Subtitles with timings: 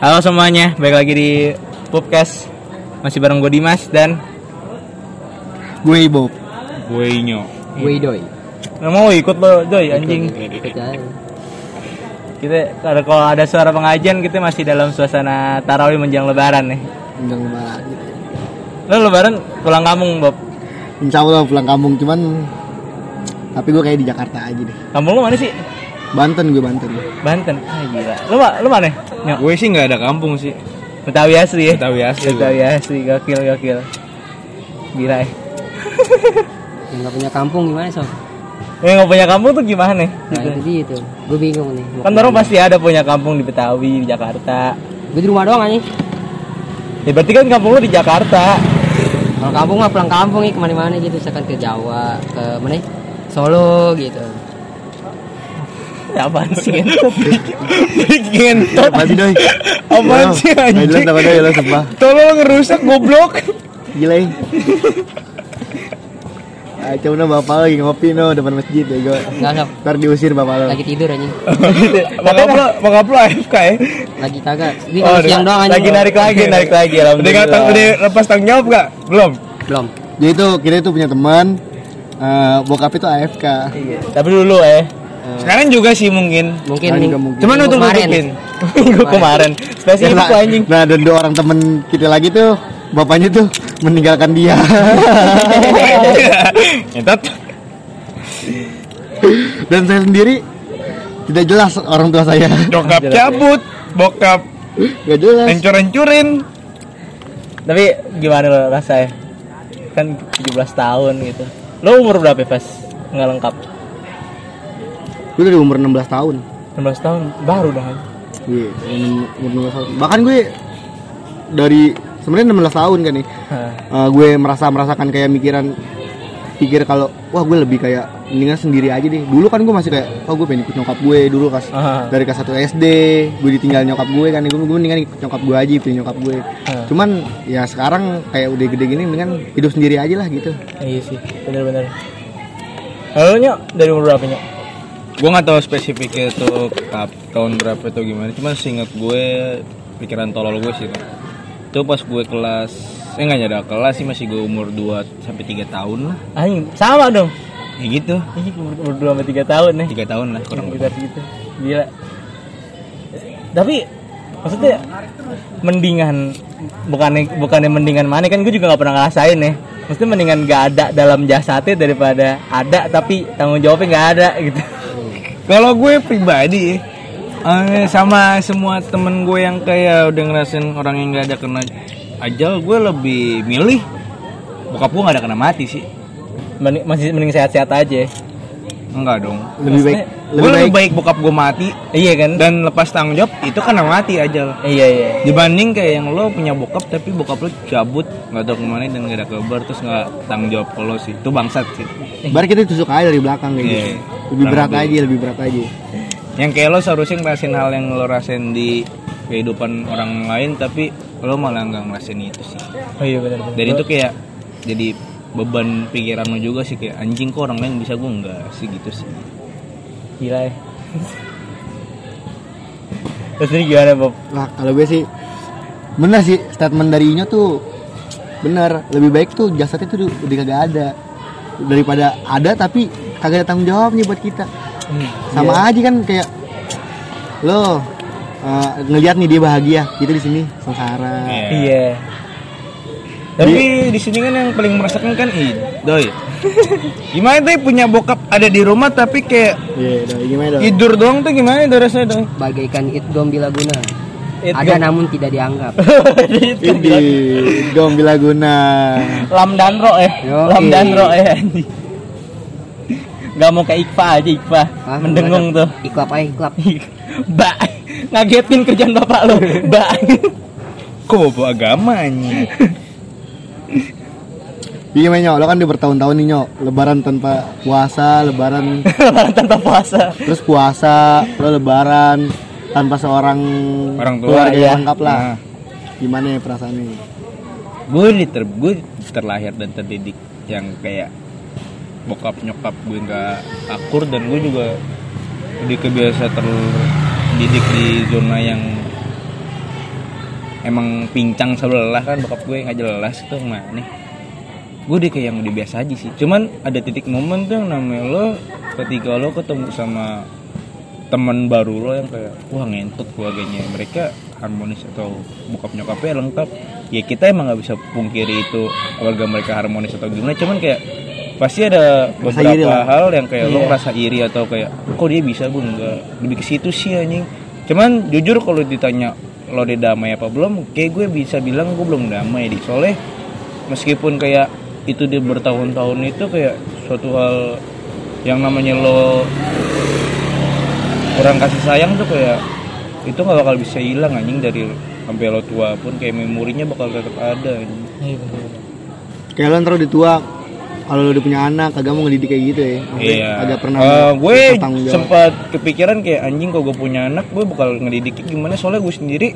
[0.00, 1.30] Halo semuanya, balik lagi di
[1.92, 2.48] Pupcast
[3.04, 4.16] Masih bareng gue Dimas dan
[5.84, 6.32] Gue Bob.
[6.88, 7.44] Gue Inyo.
[7.76, 8.24] Gue doi.
[8.80, 10.72] Nggak mau ikut lo, Joy anjing Ikut.
[12.40, 16.80] Kita kalau kalau ada suara pengajian kita masih dalam suasana tarawih menjelang lebaran nih
[17.20, 17.80] Undang lebaran.
[18.88, 20.36] Lo lebaran pulang kampung Bob
[21.04, 22.20] Insya Allah pulang kampung cuman
[23.52, 24.76] tapi gue kayak di Jakarta aja deh.
[24.96, 25.52] Kampung lo mana sih?
[26.10, 26.90] Banten gue Banten.
[27.22, 28.90] Banten Ah gila Lo, ma- lo mana?
[29.22, 30.50] Nyok Gue sih nggak ada kampung sih.
[31.00, 31.74] Betawi asli ya?
[31.78, 32.28] Betawi asli.
[32.34, 33.78] Betawi asli, gokil gokil
[34.90, 35.26] Gila ya
[36.90, 38.06] Yang nggak punya kampung gimana sob?
[38.82, 40.10] Yang nggak punya kampung tuh gimana nih?
[40.10, 40.50] Nah Gitu.
[40.50, 41.00] itu dia tuh.
[41.30, 41.84] Gue bingung nih.
[42.02, 44.74] Kan orang pasti ada punya kampung di Betawi, di Jakarta
[45.10, 45.78] Gue di rumah doang aja.
[47.00, 48.58] Ya berarti kan kampung lo di Jakarta
[49.40, 51.16] Kalau kampung mah pulang kampung nih ke mana-mana gitu.
[51.16, 52.76] Misalkan ke Jawa, ke mana?
[53.30, 54.20] Solo gitu.
[56.10, 57.14] Ya apaan sih ngentot?
[58.30, 59.34] Ngentot Apa sih doi?
[59.86, 61.04] Apaan sih nggak anjing?
[61.04, 61.82] apa doi lo sumpah.
[61.96, 63.32] Tolong ngerusak goblok
[63.92, 64.26] Gila ya.
[66.80, 69.18] Ah, coba bapak lagi ngopi no depan masjid ya gue.
[69.36, 69.68] Enggak sob.
[69.84, 70.66] Ntar diusir bapak lo.
[70.66, 71.32] Lagi tidur anjing.
[72.24, 73.74] Bokap lo, bokap lo AFK ya?
[74.18, 74.72] Lagi kagak.
[74.88, 75.76] Di Oh, kalau siang doang anjing.
[75.76, 78.86] Lagi narik lagi, narik lagi Udah, alhamdulillah nggak tang- udah lepas tanggung jawab gak?
[79.06, 79.30] Belum.
[79.68, 79.84] Belum.
[80.16, 81.46] Jadi itu kita itu punya teman
[82.16, 83.44] eh, bokap itu AFK.
[83.70, 84.82] Iya, Tapi dulu eh
[85.20, 86.56] Sekarang juga sih mungkin.
[86.64, 87.40] Mungkin Nah, juga mungkin.
[87.40, 88.06] Cuman untuk kemarin.
[88.06, 88.26] nutupin.
[88.60, 92.52] Minggu kemarin Spesifik nah, tuh anjing nah, dan dua orang temen kita lagi tuh
[92.92, 93.46] bapaknya tuh
[93.80, 94.52] meninggalkan dia.
[96.92, 97.20] Ngentot.
[99.68, 100.34] dan saya sendiri
[101.24, 102.48] tidak jelas orang tua saya.
[102.68, 103.60] Bokap cabut,
[103.94, 104.40] bokap
[105.06, 105.46] Gak jelas.
[105.48, 106.28] hancur-hancurin.
[107.60, 107.84] Tapi
[108.18, 109.12] gimana lo rasanya?
[109.90, 111.44] Kan 17 tahun gitu
[111.80, 112.62] Lo umur berapa pas?
[113.10, 113.54] Nggak lengkap
[115.40, 116.36] Gue dari umur 16 tahun.
[116.76, 117.96] 16 tahun baru dah
[118.44, 118.68] Iya,
[119.40, 119.88] umur 16 tahun.
[119.96, 120.38] Bahkan gue
[121.56, 121.82] dari
[122.20, 123.26] sebenarnya 16 tahun kan nih.
[123.88, 125.72] Eh, gue merasa merasakan kayak mikiran
[126.60, 129.24] pikir kalau wah gue lebih kayak mendingan sendiri aja deh.
[129.24, 131.72] Dulu kan gue masih kayak oh gue pengen ikut nyokap gue dulu kas
[132.12, 132.84] dari kelas 1 SD
[133.40, 136.36] gue ditinggal nyokap gue kan gue, gue mendingan ikut nyokap gue aja ikutin nyokap gue.
[136.68, 136.84] Hah.
[136.84, 140.52] Cuman ya sekarang kayak udah gede gini mendingan hidup sendiri aja lah gitu.
[140.84, 141.16] Iya sih,
[141.48, 141.88] bener-bener
[143.16, 144.59] Halo Nyok, dari umur berapa Nyok?
[145.20, 148.32] Gue nggak tahu spesifiknya tuh kap- tahun berapa atau gimana.
[148.32, 149.22] Cuman seingat gue
[150.00, 150.88] pikiran tolol gue sih.
[151.68, 152.72] Itu pas gue kelas
[153.14, 156.16] eh nggak nyada kelas sih masih gue umur 2 sampai 3 tahun lah.
[156.34, 157.28] Anjing, sama dong
[157.76, 158.16] Ya gitu.
[158.16, 160.78] Ini umur, umur 2 sampai 3 tahun nih 3 tahun lah kurang lebih.
[160.80, 161.20] sekitar segitu
[161.60, 161.84] gila
[163.50, 163.74] tapi
[164.40, 164.74] maksudnya
[165.60, 166.16] mendingan
[166.86, 169.52] bukannya bukannya mendingan mana kan gue juga nggak pernah ngerasain ya
[169.84, 174.60] maksudnya mendingan gak ada dalam jasadnya daripada ada tapi tanggung jawabnya nggak ada gitu
[175.48, 176.76] Kalau gue pribadi
[177.44, 181.62] eh, sama semua temen gue yang kayak udah ngerasain orang yang gak ada kena
[182.20, 183.80] ajal, gue lebih milih
[184.72, 185.84] bokap gue gak ada kena mati sih.
[186.60, 188.04] Masih mending sehat-sehat aja
[188.90, 189.38] Enggak dong.
[189.60, 193.30] Lebih baik Maksudnya, gue lebih baik bokap gue mati iya kan dan lepas tanggung jawab
[193.42, 194.54] itu kena mati ajal.
[194.62, 198.64] iya iya Dibanding kayak yang lo punya bokap tapi bokap lo cabut nggak tahu ke
[198.64, 201.86] mana dan gak ada kabar terus nggak tanggung jawab lo sih itu bangsat sih.
[202.28, 203.82] Baru kita tusuk aja dari belakang kayak Iya.
[203.82, 203.94] gitu.
[204.30, 204.82] Lebih berat lebih.
[204.86, 205.64] aja, lebih berat aja.
[206.36, 208.86] Yang kayak lo seharusnya ngerasain hal yang lo rasain di
[209.26, 210.90] kehidupan orang lain tapi
[211.20, 212.60] lo malah nggak ngerasain itu sih.
[212.98, 214.10] oh iya benar benar Dan itu kayak
[214.62, 214.86] jadi
[215.30, 217.94] beban pikiran lo juga sih kayak anjing kok orang lain bisa?
[217.94, 219.06] Gue enggak sih gitu sih.
[220.20, 220.52] gila ya.
[223.40, 224.12] Terus ini gimana Bob?
[224.36, 225.02] Lah kalau gue sih
[225.96, 227.56] bener sih statement dari Inyo tuh
[228.44, 228.84] bener.
[228.92, 230.86] Lebih baik tuh jasadnya tuh udah kagak ada.
[231.60, 232.92] Daripada ada tapi
[233.22, 234.44] kagak ada tanggung jawabnya buat kita.
[235.32, 236.28] Sama aja kan kayak
[237.46, 237.80] lo
[238.44, 241.24] eh, ngelihat nih dia bahagia kita di sini sengsara.
[241.48, 241.96] Iya
[243.40, 245.48] Tapi di sini kan yang paling merasakan kan i
[245.80, 246.04] doi.
[247.16, 251.18] Gimana tuh punya bokap ada di rumah tapi kayak iya dong gimana dong tidur doang
[251.24, 252.24] tuh gimana itu rasanya doi?
[252.36, 253.76] Bagaikan it bila guna.
[254.40, 255.72] It Ada gom- namun tidak dianggap.
[256.60, 258.54] ini gom guna
[259.32, 260.12] Lam Danro eh.
[260.28, 260.48] Yoi.
[260.52, 261.68] Lam Danro eh anjing.
[263.40, 264.62] Gak mau kayak Iqfa aja Iqfa.
[264.84, 265.64] Ah, Mendengung tuh.
[265.80, 266.52] Iklap aja iklap.
[267.24, 267.56] Mbak
[268.12, 269.36] ngagetin kerjaan bapak lo.
[269.40, 269.88] Mbak.
[271.08, 272.04] Kok bawa agama
[274.90, 280.10] Iya nyok, lo kan udah bertahun-tahun nih nyok Lebaran tanpa puasa, lebaran Lebaran tanpa puasa.
[280.18, 282.26] Terus puasa, lo lebaran
[282.74, 283.38] Tanpa seorang
[283.94, 284.74] Orang tua, keluarga iya.
[284.74, 285.36] yang lengkap lah Nah.
[286.00, 287.20] Gimana ya perasaannya?
[287.90, 288.72] gue ter gue
[289.10, 290.14] terlahir dan terdidik
[290.46, 291.10] yang kayak
[292.06, 294.78] bokap nyokap gue nggak akur dan gue juga
[295.66, 298.62] lebih kebiasa terdidik di zona yang
[300.66, 303.82] emang pincang selalu lelah kan bokap gue nggak jelas tuh mana
[304.90, 306.10] gue deh kayak yang udah biasa aja sih.
[306.18, 308.24] Cuman ada titik momen tuh yang namanya lo
[308.74, 310.26] ketika lo ketemu sama
[311.10, 314.10] teman baru lo yang kayak wah ngentut keluarganya mereka
[314.42, 315.14] harmonis atau
[315.54, 316.48] bokap nyokapnya lengkap.
[316.90, 318.66] Ya kita emang nggak bisa pungkiri itu
[318.98, 320.34] keluarga mereka harmonis atau gimana.
[320.34, 320.80] Cuman kayak
[321.38, 323.66] pasti ada beberapa hal yang kayak lo Iya.
[323.70, 327.22] ngerasa iri atau kayak kok dia bisa gue enggak lebih ke situ sih anjing?
[327.70, 329.14] Cuman jujur kalau ditanya
[329.50, 332.94] lo udah damai apa belum kayak gue bisa bilang gue belum damai di soalnya
[333.68, 334.46] meskipun kayak
[334.86, 336.54] itu dia bertahun-tahun itu kayak
[336.88, 337.36] suatu hal
[338.24, 339.24] yang namanya lo
[341.20, 342.40] kurang kasih sayang tuh kayak
[343.08, 344.68] itu nggak bakal bisa hilang anjing dari
[345.08, 345.96] sampai lo tua pun.
[345.96, 347.84] Kayak memorinya bakal tetap ada anjing.
[348.00, 348.16] Iya,
[349.36, 350.12] kayak lo ntar udah tua
[350.90, 352.78] kalau udah punya anak kagak mau ngedidik kayak gitu ya.
[352.82, 353.30] Maksudnya Iya.
[353.38, 354.38] kagak pernah Eh, gue
[354.90, 358.58] sempat kepikiran kayak anjing kalau gue punya anak gue bakal ngedidiknya gimana?
[358.58, 359.28] Soalnya gue sendiri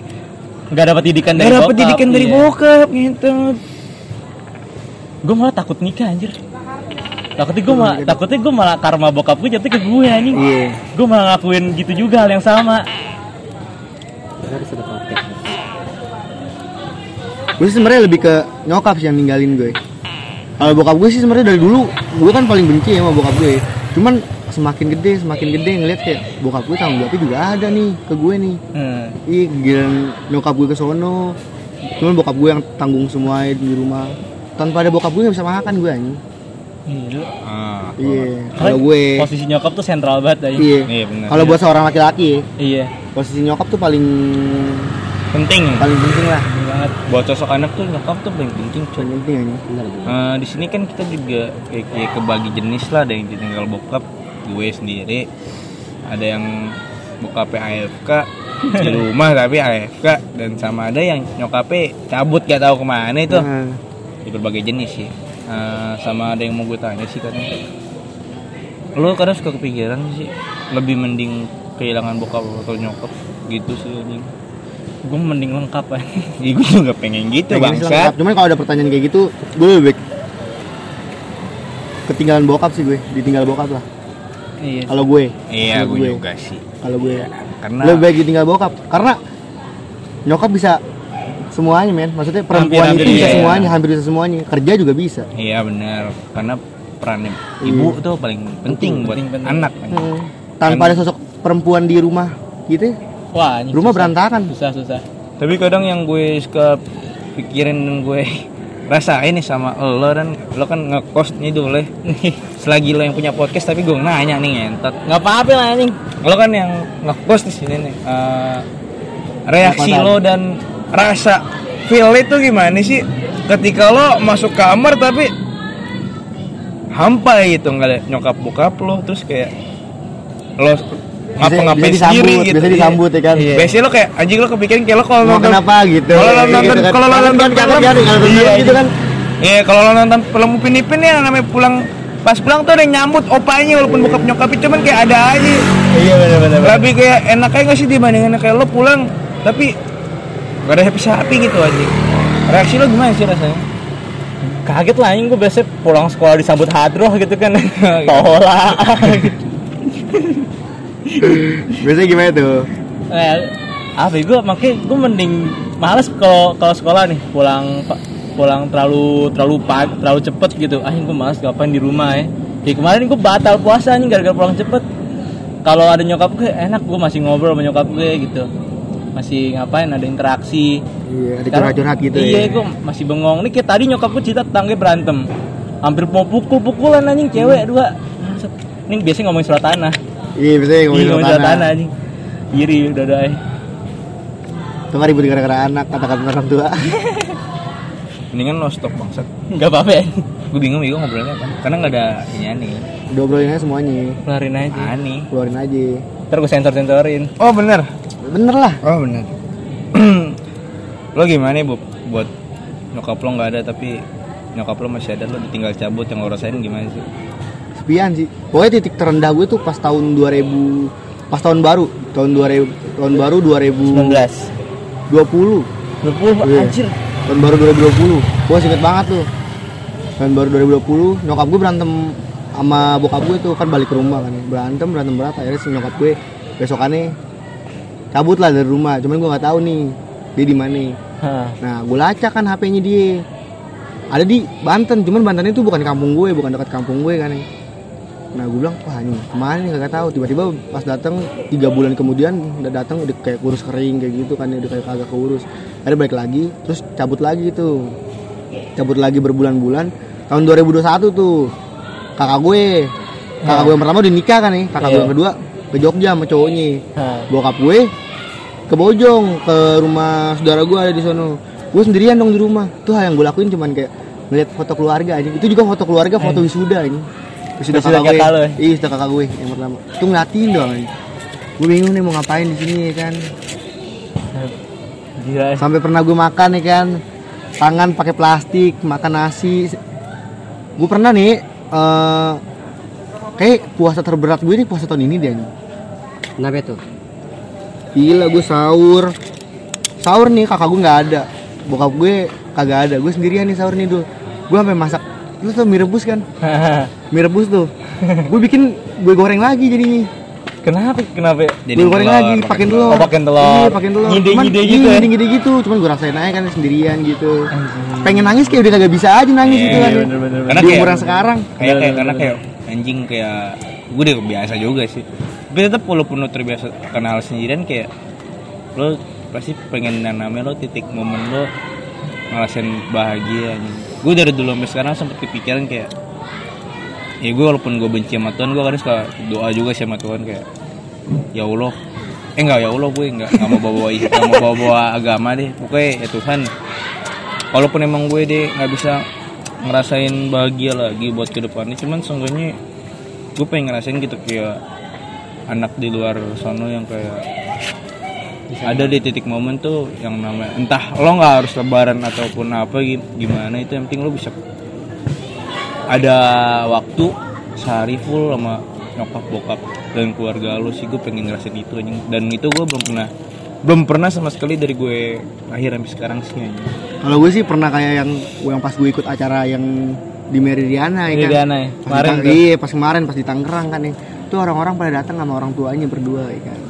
[0.75, 2.35] nggak dapat didikan dari nggak bokap, didikan dari iya.
[2.35, 3.31] bokap gitu.
[5.25, 6.35] gue malah takut nikah anjir.
[7.39, 10.35] Takutnya gue malah takutnya gue malah karma bokap gue jatuh ke gue anjing.
[10.35, 10.75] Iya.
[10.75, 12.83] gue malah ngakuin gitu juga hal yang sama.
[17.55, 19.94] Gue sebenarnya lebih ke nyokap sih yang ninggalin gue
[20.55, 23.59] kalau bokap gue sih sebenarnya dari dulu gue kan paling benci sama bokap gue.
[23.99, 24.15] Cuman
[24.55, 28.35] semakin gede semakin gede ngeliat kayak bokap gue tanggung jawabnya juga ada nih ke gue
[28.39, 28.57] nih.
[28.71, 29.05] Hmm.
[29.27, 29.93] ih giliran
[30.31, 31.35] nyokap gue ke sono.
[31.99, 34.07] Cuman bokap gue yang tanggung semua di rumah.
[34.55, 36.19] Tanpa ada bokap gue gak bisa makan gue anjing.
[36.85, 37.25] Gila.
[37.49, 39.17] Ah, iya kalau gue.
[39.17, 40.85] posisi nyokap tuh sentral banget aja iya.
[40.85, 42.85] Iya, kalau buat seorang laki-laki iya.
[43.17, 44.05] posisi nyokap tuh paling
[45.33, 45.65] penting.
[45.81, 46.43] paling penting lah
[46.75, 46.91] banget.
[47.09, 49.05] Buat sosok anak tuh nyokap tuh paling penting cuy.
[49.07, 49.41] penting
[49.71, 53.01] benar Eh, di sini kan kita juga kayak, kayak kebagi jenis lah.
[53.07, 54.05] Ada yang ditinggal bokap
[54.51, 55.21] gue sendiri.
[56.11, 56.45] Ada yang
[57.23, 58.11] bokapnya AFK
[58.85, 60.07] di rumah tapi AFK
[60.37, 63.39] dan sama ada yang nyokapnya cabut gak tahu ke mana itu.
[63.39, 63.71] Nah,
[64.27, 65.09] di berbagai jenis sih.
[65.45, 67.33] Eh, sama ada yang mau gue tanya sih kan
[68.95, 70.31] lo kadang suka kepikiran sih?
[70.71, 71.51] Lebih mending
[71.83, 73.11] kehilangan bokap atau nyokap
[73.51, 74.23] gitu sih anjing
[75.05, 76.07] gue mending lengkap aja
[76.41, 78.13] ya, gue juga pengen gitu pengen bangsat lengkap.
[78.17, 79.99] cuman kalau ada pertanyaan kayak gitu gue lebih baik
[82.05, 83.85] ketinggalan bokap sih gue ditinggal bokap lah
[84.61, 86.09] iya kalau gue iya Kalau gue gue.
[86.17, 87.17] juga sih kalau gue
[87.61, 89.13] karena lebih baik ditinggal bokap karena
[90.25, 90.73] nyokap bisa
[91.55, 93.35] semuanya men maksudnya perempuan Hampir-hampir itu bisa iya.
[93.39, 96.03] semuanya hampir bisa semuanya kerja juga bisa Iya benar,
[96.35, 96.55] karena
[96.99, 97.21] peran
[97.63, 99.53] ibu tuh paling penting buat penting, penting.
[99.53, 99.73] anak.
[99.77, 99.89] kan.
[99.93, 100.19] Hmm.
[100.59, 102.33] tanpa ada sosok perempuan di rumah
[102.67, 102.95] gitu ya,
[103.35, 103.99] wah anjing rumah susah.
[103.99, 105.01] berantakan susah susah
[105.35, 106.79] Tapi kadang yang gue suka
[107.35, 108.23] pikirin dan gue
[108.93, 111.87] rasain nih sama lo dan lo kan ngekos nih dulu ya.
[112.63, 114.95] Selagi lo yang punya podcast tapi gue nanya nih ngentot.
[115.11, 115.91] nggak apa-apa lah anjing
[116.23, 116.71] Lo kan yang
[117.03, 117.95] ngekos di sini nih.
[118.07, 118.59] Eh,
[119.51, 120.57] reaksi lo dan
[120.95, 121.43] rasa
[121.91, 123.05] feel itu gimana sih
[123.51, 125.29] ketika lo masuk kamar tapi
[126.95, 129.51] hampa gitu nggak ada nyokap bokap lo terus kayak
[130.57, 130.73] lo
[131.35, 132.57] ngapa-ngapain sendiri gitu.
[132.57, 133.37] bisa disambut, ya kan?
[133.37, 133.55] Iya.
[133.59, 135.75] biasanya lo kayak anjing lo kepikiran kayak lo kalau nonton kenapa?
[135.85, 136.13] Gitu.
[136.13, 136.93] kalau lo Gitu nonton kan.
[136.93, 137.97] kalau lo Kan nonton kan kan kalau nonton
[138.31, 138.87] iya film gitu kan.
[139.43, 141.75] Iya kalau lo nonton film Upin Ipin ya namanya pulang
[142.25, 145.55] pas pulang tuh ada yang nyambut opanya walaupun bokap nyokapnya cuman kayak ada aja.
[145.95, 149.01] Iya benar benar lebih kayak enak aja gak sih dibandingin kayak lo pulang
[149.43, 149.77] tapi
[150.65, 151.85] gak ada happy happy gitu aja
[152.49, 153.59] reaksi lo gimana sih rasanya?
[154.65, 157.53] Kaget lah anjing gue biasanya pulang sekolah disambut hadroh gitu kan.
[158.09, 158.73] Tola
[161.85, 162.57] biasanya gimana tuh?
[163.13, 163.37] Eh,
[163.95, 165.33] apa gue makanya gue mending
[165.79, 167.21] males kalau kalau sekolah nih.
[167.31, 167.85] Pulang
[168.35, 170.77] pulang terlalu terlalu pagi terlalu cepet gitu.
[170.83, 172.25] Ah gue males ngapain di rumah ya.
[172.65, 174.83] Kayak kemarin gue batal puasa nih gara-gara pulang cepet.
[175.65, 176.83] Kalau ada nyokap gue enak.
[176.83, 178.45] Gue masih ngobrol sama nyokap gue gitu.
[179.15, 180.81] Masih ngapain ada interaksi.
[181.13, 182.51] Iya ada curhat-curhat gitu iya ya.
[182.51, 183.45] gue masih bengong.
[183.45, 185.29] Nih kayak tadi nyokap gue cerita tetangga berantem.
[185.85, 187.93] Hampir mau pukul-pukulan anjing cewek dua.
[188.25, 188.51] Bangsat.
[188.89, 191.91] ini biasanya ngomongin surat tanah iya biasanya Iya, ngomongin tanah tanah anjing.
[192.55, 193.21] Iri udah udah
[194.85, 196.69] itu nggak ribut gara-gara anak kata-kata orang tua.
[198.31, 199.27] Mendingan lo stop bangsat.
[199.51, 200.05] Nggak apa-apa ya
[200.55, 202.07] gue bingung bingung ngobrolnya kan karena nggak ada
[202.39, 202.71] ini aneh
[203.11, 204.15] udah obrolin aja semuanya.
[204.23, 204.83] Keluarin aja.
[204.95, 205.85] Aneh keluarin aja.
[206.31, 207.83] Ntar gue sensor sensorin oh bener.
[208.31, 208.75] Bener lah.
[208.87, 209.27] Oh bener.
[211.19, 211.75] Lo gimana bu?
[212.11, 212.31] Buat
[212.95, 213.99] nyokap lo nggak ada tapi
[214.55, 217.03] nyokap lo masih ada lo ditinggal cabut yang lo rasain gimana sih
[217.85, 218.27] sepian sih.
[218.49, 220.89] Pokoknya titik terendah gue tuh pas tahun 2000
[221.29, 221.85] pas tahun baru.
[222.17, 224.09] Tahun 2000 tahun baru 19
[225.13, 225.61] 2020
[226.05, 226.65] 20 Iya.
[226.65, 226.87] anjir.
[227.29, 229.25] Tahun baru 2020 gue inget banget tuh.
[230.17, 231.91] Tahun baru 2020 nyokap gue berantem
[232.57, 233.53] sama bokap gue tuh.
[233.53, 234.33] Kan balik ke rumah kan.
[234.49, 235.35] Berantem berantem berat.
[235.37, 236.13] Akhirnya si nyokap gue
[236.57, 237.13] besokannya
[238.11, 238.97] cabut lah dari rumah.
[238.97, 239.81] Cuman gue nggak tahu nih
[240.35, 240.85] dia di mana.
[241.61, 243.25] Nah, gue lacak kan HP-nya dia.
[244.13, 247.33] Ada di Banten, cuman Banten itu bukan kampung gue, bukan dekat kampung gue kan.
[248.35, 250.07] Nah, gue bilang, wah ini ke mana nih kagak tahu.
[250.11, 251.23] Tiba-tiba pas datang
[251.55, 255.09] tiga bulan kemudian udah datang udah kayak kurus kering kayak gitu kan, udah kayak kagak
[255.09, 255.43] keurus.
[255.87, 257.87] Ada balik lagi, terus cabut lagi tuh.
[258.75, 259.87] Cabut lagi berbulan-bulan.
[260.27, 261.47] Tahun 2021 tuh
[262.19, 262.91] kakak gue,
[263.47, 265.03] kakak gue yang pertama udah nikah kan nih, kakak gue Iya.
[265.03, 265.31] yang kedua
[265.75, 267.19] ke Jogja sama cowoknya Hah.
[267.35, 267.79] bokap gue
[268.65, 271.35] ke Bojong ke rumah saudara gue ada di sono
[271.75, 273.91] gue sendirian dong di rumah tuh yang gue lakuin cuman kayak
[274.31, 276.97] ngeliat foto keluarga aja itu juga foto keluarga foto wisuda ini
[277.55, 278.19] Wisuda kakak gue.
[278.19, 278.49] ya?
[278.59, 279.77] iya wisuda kakak gue yang pertama.
[279.99, 280.73] Tuh ngeliatin doang
[281.55, 283.15] gue bingung nih mau ngapain di sini ya kan.
[285.25, 285.47] Gila.
[285.57, 286.87] sampai pernah gue makan ya kan.
[287.55, 289.71] Tangan pakai plastik makan nasi.
[290.75, 291.39] Gue pernah nih
[291.71, 292.33] eh
[293.39, 295.49] kayak puasa terberat gue nih puasa tahun ini dia nih
[296.35, 296.81] Kenapa tuh?
[297.95, 299.15] Gila gue sahur.
[300.03, 301.23] Sahur nih kakak gue nggak ada.
[301.71, 302.27] Bokap gue
[302.59, 302.97] kagak ada.
[302.99, 304.03] Gue sendirian nih sahur nih dulu
[304.51, 305.14] Gue sampai masak
[305.45, 306.25] Lu tau mie rebus kan?
[307.13, 307.69] Mie rebus tuh
[308.27, 310.09] Gue bikin gue goreng lagi jadinya
[310.65, 311.05] Kenapa?
[311.13, 311.45] Kenapa?
[311.63, 312.81] Jadi Gue goreng telur, lagi pakai pakai telur.
[312.81, 313.45] telur Oh, pakai telur.
[313.45, 314.93] Iya pakai telur Ngide-ngide Cuman- gitu iya, ya?
[314.97, 317.33] Ngide-ngide gitu Cuman gue rasain aja kan sendirian gitu
[318.01, 320.41] Pengen nangis kayak udah kagak bisa aja nangis Iya, gitu kan bener-bener.
[320.43, 323.37] Karena Di umuran sekarang kayak kayak karena kayak anjing kayak
[323.87, 325.05] gue udah biasa juga sih
[325.47, 327.87] tapi tetap walaupun lo terbiasa kenal sendirian kayak
[328.75, 328.99] lo
[329.31, 331.47] pasti pengen yang namanya lo titik momen lo
[332.27, 333.79] ngerasain bahagia anjing.
[334.05, 335.89] Gue dari dulu sampai sekarang sempet kepikiran kayak
[337.25, 338.97] ya gue walaupun gue benci sama Tuhan gue kadang suka
[339.33, 340.45] doa juga sih sama Tuhan kayak
[341.33, 341.73] ya Allah.
[342.37, 345.33] Eh enggak ya Allah gue enggak nggak mau bawa bawa nggak mau bawa bawa agama
[345.33, 345.49] deh.
[345.57, 346.41] Pokoknya ya Tuhan
[347.57, 349.01] walaupun emang gue deh nggak bisa
[349.65, 352.53] ngerasain bahagia lagi buat ke depannya cuman seenggaknya
[353.33, 354.61] gue pengen ngerasain gitu kayak
[355.49, 357.34] anak di luar sono yang kayak
[358.63, 363.03] ada di titik momen tuh yang namanya entah lo nggak harus lebaran ataupun apa gi-
[363.19, 364.31] gimana itu yang penting lo bisa
[365.85, 366.17] ada
[366.71, 367.07] waktu
[367.59, 368.63] sehari full sama
[368.95, 369.61] nyokap bokap
[369.93, 373.09] dan keluarga lo sih gue pengen ngerasain itu anjing dan itu gue belum pernah
[373.65, 375.19] belum pernah sama sekali dari gue
[375.49, 376.69] lahir sampai sekarang sih anjing.
[377.01, 378.11] Kalau gue sih pernah kayak yang
[378.45, 379.65] yang pas gue ikut acara yang
[380.29, 381.21] di Meridiana ya kan.
[381.29, 381.69] Meridiana ya?
[381.73, 382.15] Pas di Kemarin.
[382.29, 383.93] Iya, pas kemarin pas di Tangerang kan ya.
[384.29, 386.61] Itu orang-orang pada datang sama orang tuanya berdua ya kan.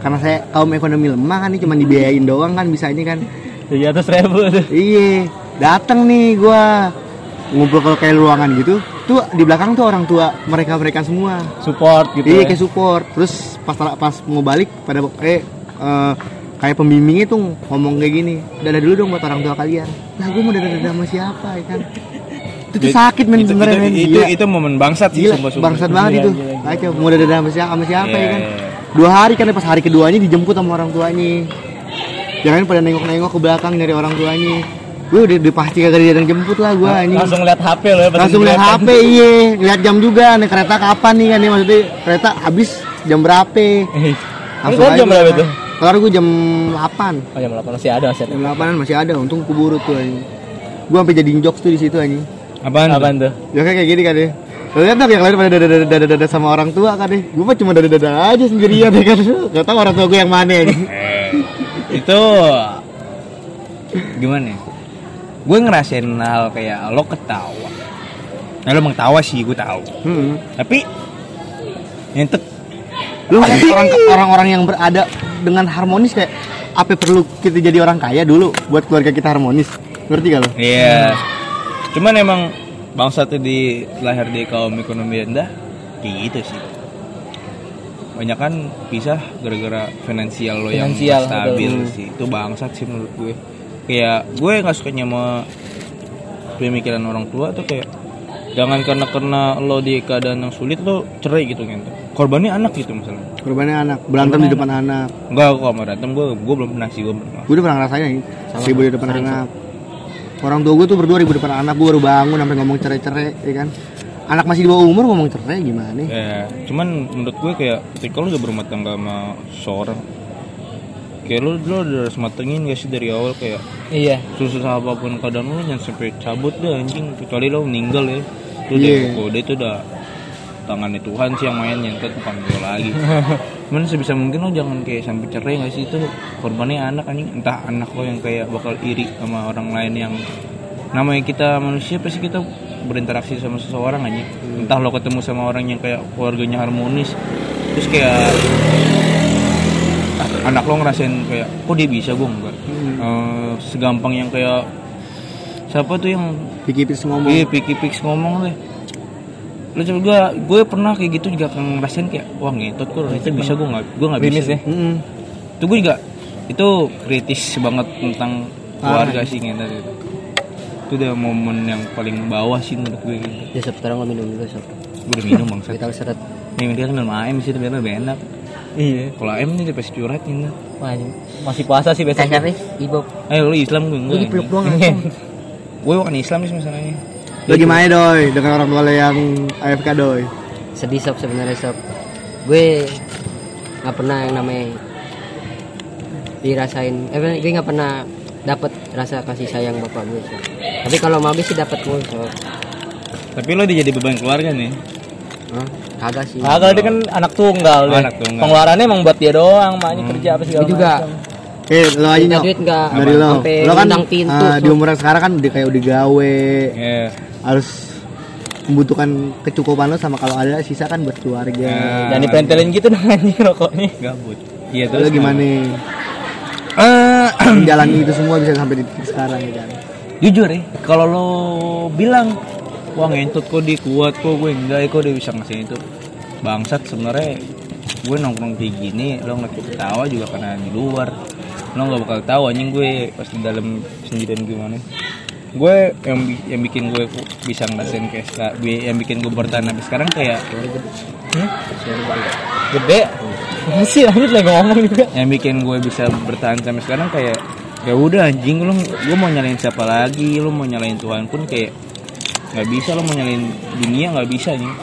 [0.00, 3.20] Karena saya kaum ekonomi lemah kan nih cuma dibiayain doang kan bisa ini kan.
[3.68, 4.40] Tujuh ratus ribu.
[4.72, 5.28] Iya,
[5.60, 6.88] datang nih gua
[7.52, 8.80] ngumpul ke kayak ruangan gitu.
[9.06, 11.42] Tuh di belakang tuh orang tua mereka-mereka semua.
[11.62, 12.26] Support gitu.
[12.26, 12.48] iya ya.
[12.48, 13.04] kayak support.
[13.14, 15.44] Terus pas pas mau balik pada eh
[15.78, 16.12] eh,
[16.60, 18.34] kayak pembimbingnya tuh ngomong kayak gini.
[18.64, 19.88] Dadah dulu dong buat orang tua kalian.
[20.16, 21.80] Lah gue mau dadah-dadah sama siapa ya kan?
[22.70, 23.90] Itu tuh sakit men itu, itu, men.
[23.90, 24.26] itu, Gila.
[24.30, 26.30] itu momen bangsat sih Gila, bangsat banget Gila, itu.
[26.38, 26.70] gila, gila.
[26.70, 28.40] Kacau, mau dadah sama siapa, sama siapa ya Iya, kan?
[28.90, 31.46] Dua hari kan pas hari keduanya dijemput sama orang tuanya.
[32.42, 34.66] Jangan pada nengok-nengok ke belakang nyari orang tuanya.
[35.10, 37.18] Gue udah, udah pasti kagak datang jemput lah gue anjing.
[37.18, 38.10] Langsung lihat HP lo ya.
[38.14, 38.58] Langsung lihat.
[38.62, 42.68] HP iya, lihat jam juga nih kereta kapan nih kan nih maksudnya kereta habis
[43.06, 43.66] jam berapa?
[44.62, 45.10] Langsung Lu jam aja.
[45.10, 45.44] berapa itu?
[45.80, 46.26] Kelar gue jam
[46.76, 48.32] 8 Oh jam 8 masih ada masih ada.
[48.36, 50.22] Jam 8 masih ada, untung kuburu tuh anjing.
[50.90, 52.22] Gue sampai jadi jokes tuh di situ anjing.
[52.62, 52.92] Apaan?
[52.92, 52.98] tuh?
[53.00, 53.32] Apaan tuh?
[53.50, 54.28] Ya kayak gini kan ya.
[54.70, 57.26] Lo lihat dong yang lain pada dada-dada sama orang tua kan deh.
[57.34, 59.18] Gue mah cuma dada-dada aja sendirian ya kan.
[59.50, 60.64] Gak tau orang tua gue yang mana ya.
[60.70, 61.28] Eh,
[61.98, 62.20] itu
[64.22, 64.58] gimana ya?
[65.42, 67.68] Gue ngerasain hal kayak lo ketawa.
[68.60, 69.82] Nah, lo emang tawa sih, gue tahu.
[70.06, 70.38] Hmm.
[70.54, 70.84] Tapi
[73.30, 75.06] Lu ngeliat orang orang-orang yang berada
[75.40, 76.30] dengan harmonis kayak
[76.74, 79.70] apa perlu kita jadi orang kaya dulu buat keluarga kita harmonis.
[80.10, 80.50] Ngerti gak lo?
[80.58, 81.14] Iya.
[81.94, 82.40] Cuman emang
[82.94, 85.48] bangsa tuh di lahir di kaum ekonomi rendah
[86.02, 86.60] kayak gitu sih.
[88.20, 88.52] Banyak kan
[88.92, 91.94] pisah gara-gara finansial lo yang Finansial, stabil betul.
[91.96, 92.06] sih.
[92.12, 93.32] Itu bangsat sih menurut gue.
[93.88, 95.24] Kayak gue nggak sukanya sama
[96.60, 97.88] pemikiran orang tua tuh kayak
[98.52, 101.80] jangan karena karena lo di keadaan yang sulit lo cerai gitu kan.
[102.12, 103.24] Korbannya anak gitu misalnya.
[103.40, 105.08] Korbannya anak, berantem di depan anak.
[105.32, 107.42] Enggak kok berantem gue gue belum pernah sih gue pernah.
[107.48, 108.20] Gue udah pernah ngerasain
[108.68, 109.46] ribut di depan anak.
[110.40, 113.52] Orang tua gue tuh berdua ribut depan anak, gue baru bangun sampai ngomong cerai-cerai, ya
[113.54, 113.68] kan.
[114.24, 116.00] Anak masih di bawah umur ngomong cerai gimana?
[116.00, 119.16] Ya, cuman menurut gue kayak ketika lu udah berumah tangga sama
[119.58, 119.98] seorang
[121.20, 124.18] kayak lu lu udah harus matengin gak sih dari awal kayak Iya.
[124.34, 128.18] susah apa pun keadaan lu jangan sampai cabut deh anjing kecuali lu meninggal ya
[128.66, 129.14] lu udah Iya.
[129.14, 129.76] kode itu udah
[130.66, 132.90] tangannya Tuhan sih yang main nyentet bukan gue lagi
[133.70, 135.86] cuman sebisa mungkin lo jangan kayak sampai cerai gak sih?
[135.86, 136.02] Itu
[136.42, 137.38] korbannya anak anjing.
[137.38, 140.12] Entah anak lo yang kayak bakal iri sama orang lain yang
[140.90, 142.42] namanya kita manusia pasti kita
[142.90, 144.26] berinteraksi sama seseorang aja
[144.58, 147.14] entah lo ketemu sama orang yang kayak keluarganya harmonis.
[147.78, 148.34] Terus kayak
[150.50, 152.56] anak lo ngerasain kayak kok dia bisa gue enggak?
[152.98, 154.66] Eh, segampang yang kayak
[155.70, 156.34] siapa tuh yang
[156.70, 157.30] Pikir-pikir ngomong.
[157.32, 158.54] Iya, piki pix ngomong deh.
[159.70, 160.18] Lu coba gue,
[160.50, 163.84] gue pernah kayak gitu juga kan ngerasain kayak wah ngetot kok itu bisa gue nggak,
[164.02, 164.50] gue nggak bisa.
[164.58, 164.60] ya.
[164.66, 164.94] Mm-mm.
[165.58, 165.94] Itu gue juga
[166.50, 166.66] itu
[167.06, 168.50] kritis banget tentang
[168.82, 169.30] keluarga Parah.
[169.30, 169.92] sih ngetot itu.
[170.90, 173.36] Itu udah momen yang paling bawah sih menurut gue gitu.
[173.54, 174.64] Ya sob, sekarang lo minum dulu sob.
[175.06, 175.60] Gue udah minum bang.
[175.62, 176.18] Kita seret.
[176.58, 178.18] Nih dia kan minum AM sih biar lebih enak.
[178.74, 179.14] Iya.
[179.14, 180.50] Kalau AM nih pasti curhat nih.
[180.82, 181.10] Wah, anjing.
[181.46, 182.26] masih puasa sih besok.
[182.26, 182.50] Kayak siapa?
[182.82, 182.98] Ibu.
[183.30, 184.66] Eh lu Islam gue Gue dipeluk doang.
[185.86, 186.92] Gue bukan Islam sih masalahnya.
[187.50, 189.16] Lo gimana doi dengan orang tua lo yang
[189.58, 190.22] AFK doi?
[190.70, 191.74] Sedih sob sebenarnya sob.
[192.46, 192.86] Gue
[193.82, 194.70] nggak pernah yang namanya
[196.46, 197.10] dirasain.
[197.10, 198.06] Eh gue nggak pernah
[198.46, 200.38] dapat rasa kasih sayang bapak gue sob.
[200.62, 202.30] Tapi kalau mau sih dapat mulu sob.
[203.34, 204.70] Tapi lo udah jadi beban keluarga nih.
[205.50, 205.66] Hah?
[206.06, 206.38] Kagak sih.
[206.46, 208.46] Ah, kalau dia kan anak tunggal Oh, anak tunggal.
[208.46, 210.92] Pengeluarannya emang buat dia doang, maknya kerja apa segala Gue juga.
[211.02, 211.10] macam.
[211.70, 212.42] Eh, lo aja nyok.
[212.46, 212.88] duit nggak?
[212.94, 213.30] Dari lo.
[213.42, 216.38] Lo kan ah, di umuran sekarang kan udah kayak udah gawe,
[216.78, 217.10] Ya.
[217.40, 217.96] Harus
[218.68, 219.08] membutuhkan
[219.42, 221.58] kecukupan lo sama kalau ada sisa kan buat keluarga.
[221.58, 222.12] Ya.
[222.14, 223.88] Jangan dipentelin gitu dong anjing rokoknya.
[223.98, 224.38] Gabut.
[224.70, 225.42] Iya Lo terus gimana?
[226.70, 229.68] Eh, Menjalani itu semua bisa sampai di titik sekarang ya kan.
[230.20, 231.26] jujur ya kalau lo
[231.90, 232.36] bilang
[232.92, 235.76] wah ngentot kok dia kuat kok gue enggak kok dia bisa ngasih itu
[236.44, 237.40] bangsat sebenarnya
[238.04, 241.08] gue nongkrong kayak gini lo ngeliat gue ketawa juga karena di luar
[241.72, 243.66] lo nggak bakal tahu anjing gue pas di dalam
[244.04, 244.76] sendirian gimana
[245.50, 247.04] gue yang yang bikin gue
[247.42, 248.26] bisa ngerasain kayak
[248.62, 250.38] yang bikin gue bertahan sampai sekarang kayak
[251.30, 251.46] Hmm?
[252.72, 253.06] Gede.
[253.68, 255.04] Masih lanjut lagi ngomong juga.
[255.12, 257.38] yang bikin gue bisa bertahan sampai sekarang kayak
[257.80, 261.70] ya udah anjing lu gue mau nyalain siapa lagi lu mau nyalain Tuhan pun kayak
[262.50, 264.74] nggak bisa lu mau nyalain dunia nggak bisa anjing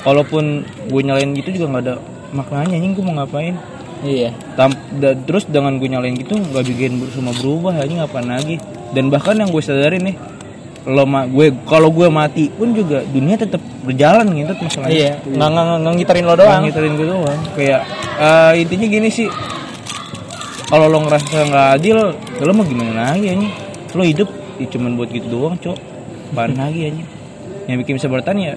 [0.00, 0.44] kalaupun
[0.86, 1.94] gue nyalain gitu juga nggak ada
[2.30, 3.54] maknanya anjing gue mau ngapain
[3.98, 4.30] Iya.
[4.54, 9.12] Tam- da- terus dengan gue nyalain gitu nggak bikin semua berubah anjing ngapain lagi dan
[9.12, 10.16] bahkan yang gue sadarin nih
[10.88, 14.96] lo ma gue kalau gue mati pun juga dunia tetap berjalan gitu masalahnya.
[14.96, 15.12] Iya.
[15.28, 16.62] Nggak nggak nggak ngitarin lo doang.
[16.64, 17.40] ngitarin gue doang.
[17.52, 17.80] Kayak
[18.16, 19.28] eh, intinya gini sih
[20.72, 23.52] kalau lo ngerasa nggak adil lo mau gimana lagi anjing?
[23.92, 25.78] Lo hidup ya cuman buat gitu doang cok.
[26.32, 27.08] Apaan lagi anjing?
[27.68, 28.54] Yang bikin bisa bertahan ya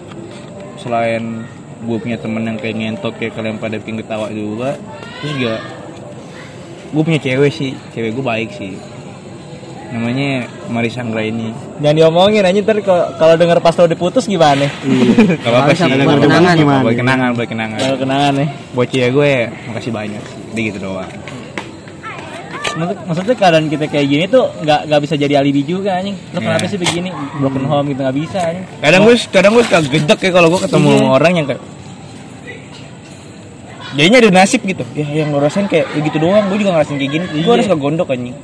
[0.79, 1.43] selain
[1.81, 4.77] gue punya temen yang kayak ngentot kayak kalian pada bikin ketawa juga
[5.21, 5.55] terus juga
[6.93, 8.77] gue punya cewek sih cewek gue baik sih
[9.91, 10.29] namanya
[10.67, 14.71] Marisa Anggra ini Jangan diomongin anjing ntar kalau- kalau denger pas lo diputus gimana?
[15.43, 16.55] gak apa-apa Bisa sih buat Buat kenangan.
[16.55, 16.81] Gimana?
[16.81, 18.47] buat kenangan buat kenangan Kalau kenangan nih.
[18.71, 19.31] buat cewek gue
[19.67, 21.11] makasih banyak sih dia gitu doang
[22.71, 26.15] Maksud, maksudnya keadaan kita kayak gini tuh nggak nggak bisa jadi alibi juga anjing.
[26.31, 26.71] Lo kenapa Iya.
[26.71, 27.11] sih begini?
[27.35, 28.63] Broken home gitu nggak bisa anjing.
[28.79, 31.07] kadang gue kadang gue suka gedek ya kalau gue ketemu Iya.
[31.09, 31.61] orang yang kayak
[33.91, 36.95] jadinya ada nasib gitu ya yang lo rasain kayak ya gitu doang gue juga ngerasain
[36.95, 37.51] kayak gini gue Iya.
[37.51, 38.35] harus ke gondok anjing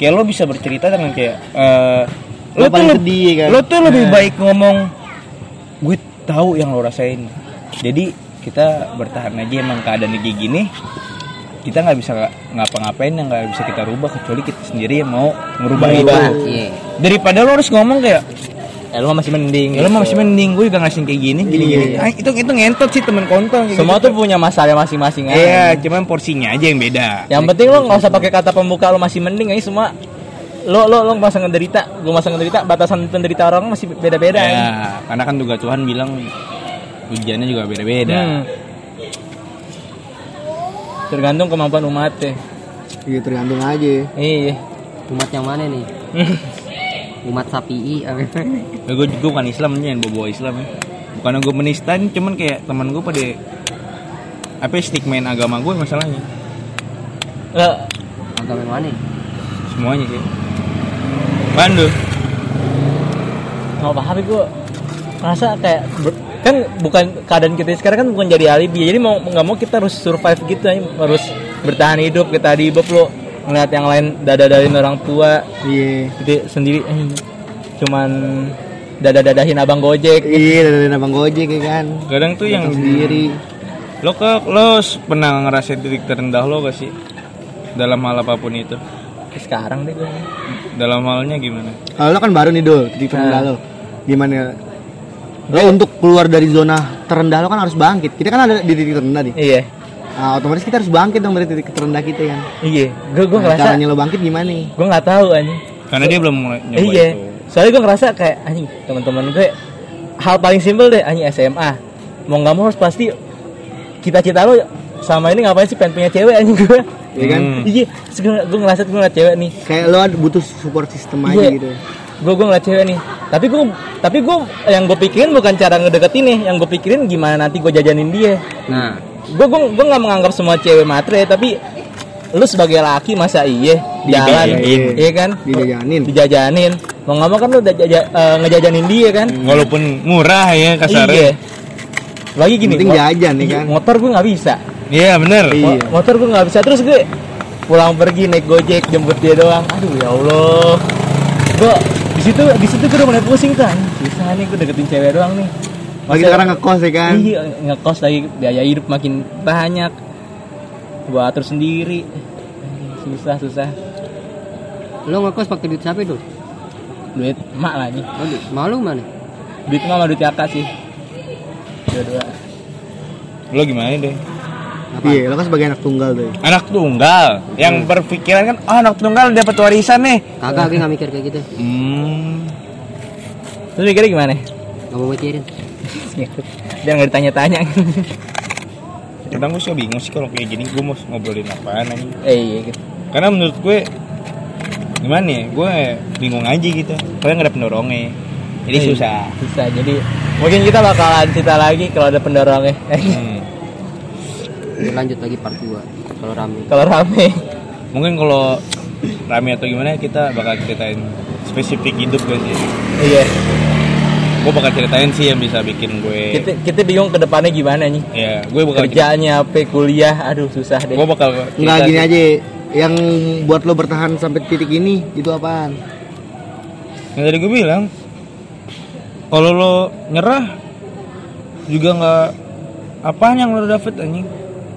[0.00, 2.04] kayak lo bisa bercerita dengan kayak eh
[2.50, 3.48] Lo lo, tuh sedih, kan?
[3.48, 4.10] lo tuh lebih Nah.
[4.10, 4.76] baik ngomong
[5.80, 7.28] gue tahu yang lo rasain
[7.76, 8.10] jadi
[8.40, 10.62] kita bertahan aja emang keadaan kayak gini
[11.60, 12.12] kita nggak bisa
[12.50, 16.24] ngapa-ngapain yang nggak bisa kita rubah kecuali kita sendiri yang mau ngerubah itu Merubah.
[16.42, 16.68] Iya.
[16.98, 18.22] daripada lo harus ngomong kayak
[18.90, 19.78] Ya lo masih mending.
[19.78, 21.86] Ya lo masih mending gue juga ngasih kayak gini gini gini.
[21.94, 23.70] Ah, itu itu ngentot sih temen kontol.
[23.70, 24.10] kayak Semua gitu.
[24.10, 25.78] tuh punya masalah masing-masing Iya, aja.
[25.78, 27.30] cuman porsinya aja yang beda.
[27.30, 29.94] Yang penting lo nggak usah pakai kata pembuka lo masih mending ini semua
[30.60, 34.42] lo lo lo masa ngederita, gue masa ngederita, batasan penderita orang masih beda-beda.
[34.42, 34.58] anjing.
[34.58, 36.10] Ya, karena kan juga Tuhan bilang
[37.10, 38.18] ujiannya juga beda-beda.
[38.18, 38.42] Hmm.
[41.08, 42.34] Tergantung kemampuan umat deh.
[43.06, 44.04] Iya tergantung aja.
[44.14, 44.54] Iya.
[45.08, 45.84] Umat yang mana nih?
[47.28, 48.24] Umat sapi apa?
[48.88, 50.56] Ya, gue gue bukan Islam nih, yang bawa Islam.
[50.56, 50.66] ya.
[51.20, 53.24] Bukan gue menista, nih, cuman kayak teman gue pada
[54.60, 56.20] apa ya, stigmain agama gue masalahnya.
[57.52, 57.84] Lah,
[58.40, 58.90] Agama yang mana?
[59.76, 60.22] Semuanya sih.
[61.52, 61.86] Pandu.
[63.80, 64.44] nggak paham gue
[65.24, 65.88] rasa kayak
[66.44, 69.96] kan bukan keadaan kita sekarang kan bukan jadi alibi jadi mau nggak mau kita harus
[69.96, 71.24] survive gitu aja, harus
[71.64, 73.08] bertahan hidup kita di hidup lo
[73.42, 76.08] ngeliat yang lain dada-dadahin orang tua Iya.
[76.20, 77.08] jadi sendiri eh,
[77.78, 78.10] cuman
[78.98, 81.84] dada-dadahin abang gojek Iya dari abang gojek ya kan.
[82.06, 83.32] Kadang tuh yang sendiri.
[84.00, 86.88] lo ke lo pernah ngerasain titik terendah lo gak sih
[87.74, 88.76] dalam hal apa pun itu?
[89.30, 90.08] sekarang deh gue
[90.74, 91.70] Dalam halnya gimana?
[91.94, 93.48] Kalau lo kan baru nih dul, titik terendah Nah.
[93.48, 93.54] lo.
[94.02, 94.52] Gimana?
[95.48, 98.16] Lo untuk keluar dari zona terendah lo kan harus bangkit.
[98.16, 99.34] Kita kan ada di titik terendah nih.
[99.36, 99.60] iya
[100.20, 102.40] Nah, otomatis kita harus bangkit dong dari titik terendah kita kan.
[102.60, 102.92] iya.
[103.10, 104.68] Gue gue Nah, ngerasa caranya lo bangkit gimana nih?
[104.68, 105.58] gue nggak tahu anjing.
[105.88, 107.06] Karena dia belum mulai nyoba iya.
[107.10, 107.24] itu.
[107.48, 109.46] soalnya gue ngerasa kayak anjing teman-teman gue
[110.16, 111.70] hal paling simpel deh anjing SMA
[112.28, 113.10] mau nggak mau harus pasti
[114.00, 114.54] cita-cita lo
[115.00, 116.78] sama ini ngapain sih pengen punya cewek anjing gue
[117.10, 117.40] ya kan?
[117.42, 117.62] Hmm.
[117.66, 117.84] iya
[118.44, 119.50] gue ngerasa gue ngeliat cewek nih.
[119.66, 121.50] Kayak lo butuh support system aja Iya.
[121.56, 121.68] gitu.
[122.20, 122.98] Gue gue ngeliat cewek nih.
[123.26, 123.60] Tapi gue
[123.98, 124.36] tapi gue
[124.68, 126.38] yang gue pikirin bukan cara ngedeketin nih.
[126.46, 128.38] Yang gue pikirin gimana nanti gue jajanin dia.
[128.70, 128.94] Nah,
[129.26, 131.60] gue gue gue nggak menganggap semua cewek matre tapi
[132.30, 133.74] lu sebagai laki masa iya?
[134.00, 134.62] Jalan
[134.94, 135.30] iya kan?
[135.42, 136.00] Dijajanin.
[136.06, 136.72] Dijajanin.
[137.04, 139.28] Mau nggak mau kan lu udah jaja- eh, ngejajanin dia kan?
[139.42, 141.10] Walaupun murah ya kasarnya.
[141.10, 141.30] iya.
[142.38, 143.64] Lagi gini Penting jajan, ya kan?
[143.66, 144.54] motor gue nggak bisa.
[144.88, 145.50] Iya bener.
[145.50, 145.66] Iya.
[145.82, 146.58] Mo- motor gue nggak bisa.
[146.62, 146.98] Terus gue
[147.66, 149.66] pulang pergi naik gojek jemput dia doang.
[149.66, 150.74] Aduh ya allah.
[151.58, 151.74] Gue
[152.14, 155.32] di situ di situ gue udah mulai pusing kan susah nih gue deketin cewek doang
[155.34, 155.48] nih
[156.10, 159.92] lagi Masa- sekarang ngekos ya kan Iya, ngekos lagi biaya hidup makin banyak.
[161.06, 162.02] Gua atur sendiri.
[163.06, 163.70] Susah, susah.
[165.06, 166.18] lo ngekos pakai duit siapa itu?
[167.14, 168.02] Duit emak lagi.
[168.02, 169.02] Oh, duit malu mana?
[169.70, 170.66] Duit emak sama duit kakak sih.
[171.90, 172.24] Dua-dua.
[173.54, 174.14] Lo gimana deh?
[175.06, 179.30] iya lo kan sebagai anak tunggal tuh Anak tunggal yang berpikiran kan oh, anak tunggal
[179.30, 180.18] dapat warisan nih.
[180.42, 181.40] Kagak, gue nggak mikir kayak gitu.
[181.62, 182.42] Hmm.
[183.78, 184.34] Terus mikirnya gimana?
[184.90, 185.42] Nggak mau mikirin.
[186.82, 187.60] Biar nggak ditanya-tanya.
[189.30, 192.06] Kadang gue suka bingung sih kalau kayak gini gue mau ngobrolin apaan aja.
[192.24, 192.80] eh, iya gitu.
[193.10, 193.78] Karena menurut gue
[195.00, 195.42] gimana ya?
[195.48, 195.70] Gue
[196.18, 196.94] bingung aja gitu.
[197.20, 198.10] Soalnya nggak ada pendorongnya.
[198.66, 198.86] Jadi Iya.
[198.90, 199.20] susah.
[199.38, 199.66] Susah.
[199.70, 199.94] Jadi
[200.36, 202.74] mungkin kita bakalan cerita lagi kalau ada pendorongnya.
[202.90, 203.38] Hmm.
[204.76, 206.60] Kita lanjut lagi part 2 kalau rame.
[206.66, 207.26] kalau rame.
[207.90, 208.58] Mungkin kalau
[209.26, 210.98] rame atau gimana kita bakal ceritain
[211.44, 212.58] spesifik hidup gue sih.
[213.04, 213.24] Iya.
[214.40, 216.40] Gue bakal ceritain sih yang bisa bikin gue.
[216.40, 218.02] Kita kita bingung ke depannya gimana nih.
[218.16, 220.96] Ya, gue bakal Kerjaannya apa, kuliah, aduh susah deh.
[220.96, 222.06] Gue bakal nggak gini sih.
[222.08, 222.20] aja
[222.70, 222.94] yang
[223.44, 225.74] buat lo bertahan sampai titik ini itu apaan
[227.18, 227.82] Yang tadi gue bilang,
[229.28, 229.74] kalau lo
[230.08, 230.56] nyerah
[231.66, 232.26] juga nggak
[233.04, 234.26] apaan yang lo dapet anjing.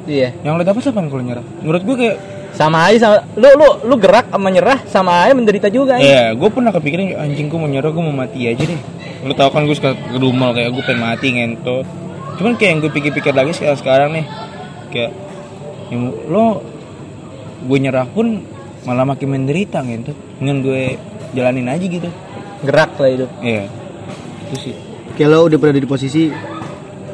[0.03, 0.35] Iya.
[0.43, 1.45] Yang lo dapet apa kalau nyerah?
[1.63, 2.17] Menurut gue kayak,
[2.53, 6.05] Sama aja sama lu lu lu gerak sama nyerah sama aja menderita juga ya.
[6.05, 8.79] ya gue pernah kepikiran "Ya, anjing gue mau nyerah gue mau mati aja deh.
[9.25, 11.85] Lo tau kan gue suka gedumel kayak gue pengen mati ngentot.
[12.37, 14.25] Cuman kayak yang gue pikir-pikir lagi sekarang sekarang nih,
[14.93, 15.11] kayak
[15.89, 15.97] ya,
[16.29, 16.61] lo
[17.65, 18.45] gue nyerah pun
[18.85, 20.17] malah makin menderita ngentot.
[20.37, 20.97] Dengan gue
[21.33, 22.09] jalanin aja gitu.
[22.61, 23.29] Gerak lah hidup.
[23.41, 23.65] Iya.
[24.49, 24.75] Itu sih.
[25.13, 26.29] kayak lo udah pernah di posisi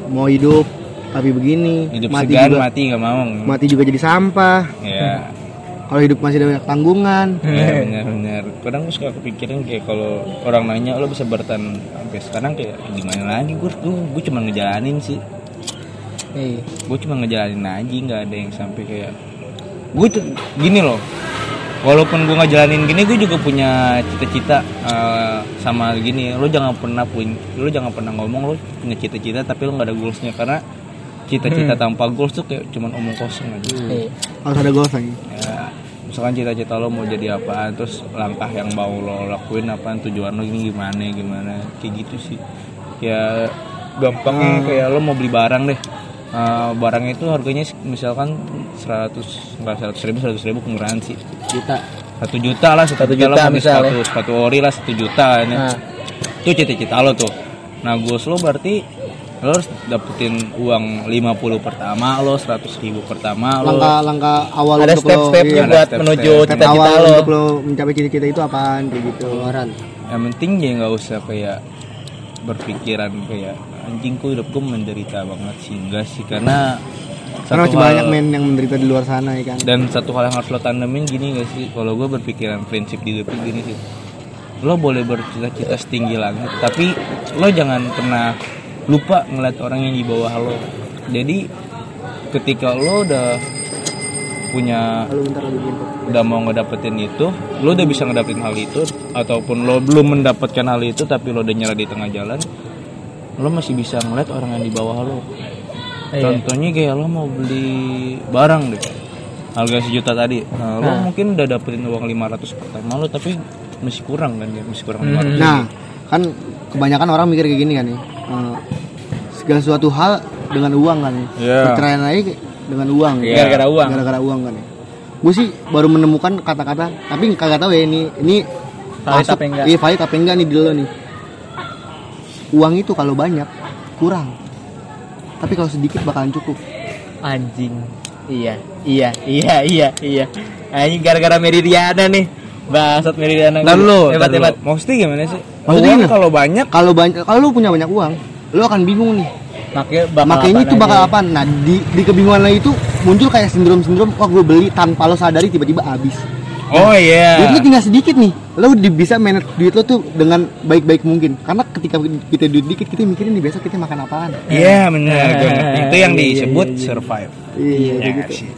[0.07, 0.78] mau hidup
[1.09, 3.21] tapi begini Hidup mati segan, juga mati nggak mau.
[3.43, 5.25] mati juga jadi sampah Ya.
[5.85, 8.43] kalau hidup masih ada banyak tanggungan Ya benar benar.
[8.61, 10.11] Kadang gue suka kepikiran kayak kalau
[10.43, 14.97] orang nanya lo bisa bertahan sampai sekarang kayak gimana lagi gue gue gue cuma ngejalanin
[14.99, 15.17] sih.
[16.31, 16.61] Iya.
[16.85, 19.11] Gue cuma ngejalanin aja nggak ada yang sampai kayak
[19.89, 20.21] gue tuh
[20.55, 21.01] gini loh.
[21.79, 23.69] Walaupun gue ngejalanin gini gue juga punya
[24.05, 26.35] cita-cita eh, sama gini.
[26.35, 29.95] Lo jangan pernah punya lo jangan pernah ngomong lo punya cita-cita tapi lo nggak ada
[29.95, 30.61] goalsnya karena
[31.29, 33.69] cita-cita tanpa goals tuh kayak cuma omong kosong aja.
[33.77, 34.09] Iya.
[34.43, 35.13] harus ada goals lagi.
[35.37, 35.69] Ya
[36.09, 40.41] misalkan cita-cita lo mau jadi apa terus langkah yang mau lo lakuin apa tujuan lo
[40.41, 42.39] ini gimana gimana kayak gitu sih.
[42.99, 43.45] Ya
[44.01, 45.79] gampangnya kayak lo mau beli barang deh.
[46.29, 48.37] Eh, barang itu harganya misalkan
[48.77, 51.17] 100 enggak 100 ribu 100 ribu pengurangan sih.
[51.49, 51.77] Juta.
[52.19, 53.89] satu juta lah satu Satu juta, juta beli misalnya.
[53.95, 55.55] sepatu sepatu ori lah satu juta ini.
[55.55, 55.71] Nah,
[56.43, 57.31] itu cita-cita lo tuh.
[57.79, 58.83] Nah goals lo berarti
[59.39, 65.63] lo harus dapetin uang 50 pertama lo 100 ribu pertama lo langkah-langkah awal ada step-stepnya
[65.63, 65.99] iya, buat step-step.
[66.03, 67.07] menuju step cita-cita awal lo.
[67.07, 69.67] untuk lo mencapai cita-cita itu apaan kayak gitu Pengeluaran.
[70.11, 71.57] yang penting ya nggak usah kayak
[72.43, 73.55] berpikiran kayak
[73.87, 76.75] anjing kok hidup gue menderita banget sih enggak sih karena
[77.47, 80.35] karena masih banyak men yang menderita di luar sana ya kan dan satu hal yang
[80.35, 83.77] harus lo tandemin gini gak sih kalau gue berpikiran prinsip di hidup gini sih
[84.67, 86.91] lo boleh bercita-cita setinggi langit tapi
[87.39, 88.35] lo jangan pernah
[88.89, 90.55] lupa ngeliat orang yang di bawah lo.
[91.07, 91.45] Jadi
[92.29, 93.37] ketika lo udah
[94.49, 95.05] punya
[96.09, 97.29] udah mau ngedapetin itu
[97.61, 98.81] lo udah bisa ngedapetin hal itu
[99.13, 102.41] ataupun lo belum mendapatkan hal itu tapi lo udah nyerah di tengah jalan
[103.37, 105.21] lo masih bisa ngeliat orang yang di bawah lo.
[106.09, 106.25] Iya.
[106.25, 108.81] contohnya kayak lo mau beli barang deh
[109.49, 110.41] harga sejuta tadi.
[110.41, 110.97] Nah, lo Nah.
[111.05, 113.37] mungkin udah dapetin uang 500 pertama lo tapi
[113.79, 114.65] masih kurang kan ya?
[114.65, 115.13] Masih kurang Hmm.
[115.13, 115.59] 500 nah
[116.09, 116.21] kan
[116.73, 117.99] kebanyakan orang mikir kayak gini kan nih
[118.29, 118.55] Eh,
[119.49, 121.59] segala suatu hal dengan uang kan ya Iya.
[121.65, 122.21] perceraian aja
[122.69, 123.35] dengan uang Iya.
[123.35, 123.87] Gara-gara uang.
[123.89, 124.65] gara-gara uang kan ya
[125.19, 128.45] gue sih baru menemukan kata-kata tapi kagak tahu ya ini ini
[129.01, 129.65] Valid apa enggak?
[129.65, 130.87] iya valid apa enggak nih di lo nih
[132.51, 133.49] uang itu kalau banyak
[133.97, 134.37] kurang
[135.39, 136.53] tapi kalau sedikit bakalan cukup
[137.19, 137.73] Anjing.
[138.29, 140.25] Iya, iya, iya, iya, iya.
[140.69, 142.29] Anjing gara-gara Meridiana nih.
[142.69, 143.59] Bangsat Meridiana.
[143.59, 144.53] dan lo hebat dan hebat.
[144.53, 144.71] lo.
[144.71, 148.13] maksudnya gimana sih Maksudnya uang kalau banyak kalau banyak kalau lu punya banyak uang
[148.51, 149.29] lu akan bingung nih
[149.69, 152.71] Makanya bakal makanya apaan itu bakal apa nah di di kebingungan lo itu
[153.03, 156.17] muncul kayak sindrom-sindrom wah gue beli tanpa lo sadari tiba-tiba habis
[156.69, 157.37] Oh iya.
[157.39, 161.37] duit lo tinggal sedikit nih lo di- bisa manage duit lo tuh dengan baik-baik mungkin
[161.39, 161.97] karena ketika
[162.29, 165.33] kita duit dikit kita mikirin nih besok kita makan apaan Iya benar.
[165.35, 165.79] Gua ngerti.
[165.79, 167.31] Itu yang disebut survive.
[167.55, 168.49] iya Ya kayak nggak gitu sih.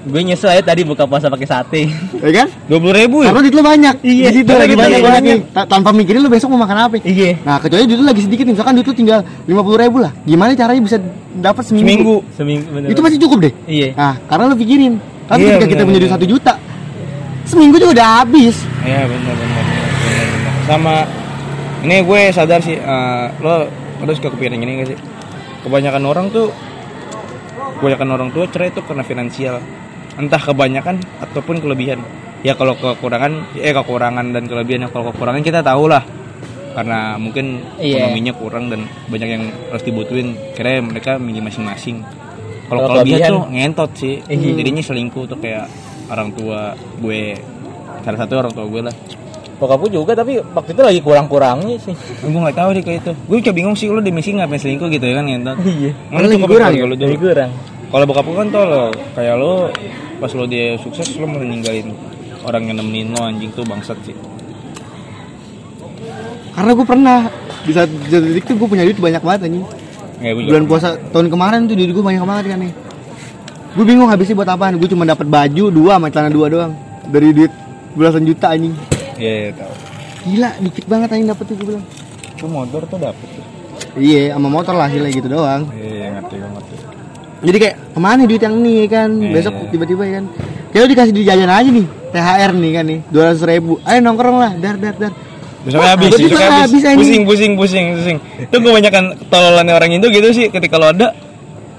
[0.00, 1.80] Gue nyesel aja tadi buka puasa pakai sate.
[2.24, 3.28] ya kan Dua puluh ribu ya?
[3.28, 5.38] karena duit lo banyak Iya, di situ lagi banyak banyak.
[5.66, 7.36] tanpa mikirin lo besok mau makan apa Iya.
[7.40, 10.08] nah kecuali duit lo lagi sedikit nih misalkan duit lo tinggal lima puluh ribu lah
[10.22, 10.96] gimana caranya bisa
[11.32, 12.16] dapat seminggu, Seminggu.
[12.32, 12.88] Seminggu bener.
[12.88, 13.88] itu pasti cukup deh Iya.
[13.92, 14.92] nah karena lo pikirin
[15.26, 16.16] tapi Iya, ketika kita benar, punya duit benar.
[16.16, 16.52] satu juta
[17.44, 19.64] seminggu juga udah habis Iya benar benar.
[20.64, 20.94] Sama
[21.82, 23.68] ini gue sadar sih eh, lo
[24.00, 24.98] lo suka kepikiran gini gak sih?
[25.60, 26.48] Kebanyakan orang tuh
[27.76, 29.60] kebanyakan orang tua cerai itu karena finansial.
[30.20, 32.04] Entah kebanyakan ataupun kelebihan.
[32.44, 36.04] Ya kalau kekurangan eh kekurangan dan kelebihan ya kalau kekurangan kita tahu lah.
[36.70, 38.06] Karena mungkin Iya.
[38.06, 40.36] ekonominya kurang dan banyak yang harus dibutuhin.
[40.54, 42.04] Kira mereka milih masing-masing.
[42.68, 44.14] Kalau Kalau kelebihan tuh ngentot sih.
[44.28, 44.54] Iya.
[44.54, 45.66] Jadinya selingkuh tuh kayak
[46.10, 47.34] orang tua gue
[48.00, 48.96] salah satu orang tua gue lah
[49.60, 51.92] Bokap gue juga tapi waktu itu lagi kurang-kurangnya sih.
[51.92, 54.88] gue nggak tahu deh kayak itu gue juga bingung sih lo di misi ngapain selingkuh
[54.88, 55.92] gitu ya kan ngentot Iya.
[56.08, 56.80] Mana Lagi cukup kurang ya?
[56.80, 57.50] Jadi dulu kurang.
[57.90, 58.84] Kalau bokap gue kan tau lo
[59.18, 59.66] kayak lo
[60.22, 61.90] pas lo dia sukses lo malah ninggalin
[62.46, 64.14] orang yang nemenin lo anjing tuh bangsat sih.
[66.54, 67.18] Karena gue pernah
[67.66, 69.66] di saat di satu titik tuh gue punya duit banyak banget anjing.
[70.20, 72.72] Ya, bulan puasa tahun kemarin tuh duit gue banyak banget kan nih.
[73.74, 76.72] Gue bingung habisnya buat apaan gue cuma dapat baju dua sama celana dua doang.
[77.10, 77.52] Dari duit
[77.98, 78.76] belasan juta anjing.
[79.18, 79.74] Iya ya, tahu
[80.20, 81.84] gila dikit banget anjing dapet tuh gue bilang.
[82.36, 83.44] Itu motor tuh dapet tuh.
[83.96, 85.66] Iya sama motor lah hasilnya gitu doang.
[85.74, 86.74] Iya ngerti gue ngerti
[87.40, 89.68] jadi kayak ke mana duit yang ini kan Iya, besok iya.
[89.70, 90.24] tiba-tiba ya kan
[90.70, 94.36] kayak dikasih di jajan aja nih THR nih kan nih dua ratus ribu ayo nongkrong
[94.36, 95.12] lah dar dar dar
[95.60, 96.82] Besoknya habis, besoknya bakal habis.
[96.82, 96.98] habis.
[97.04, 98.18] Pusing, pusing, pusing, pusing.
[98.40, 100.48] Itu kebanyakan tololannya orang Indo gitu sih.
[100.48, 101.12] Ketika lo ada,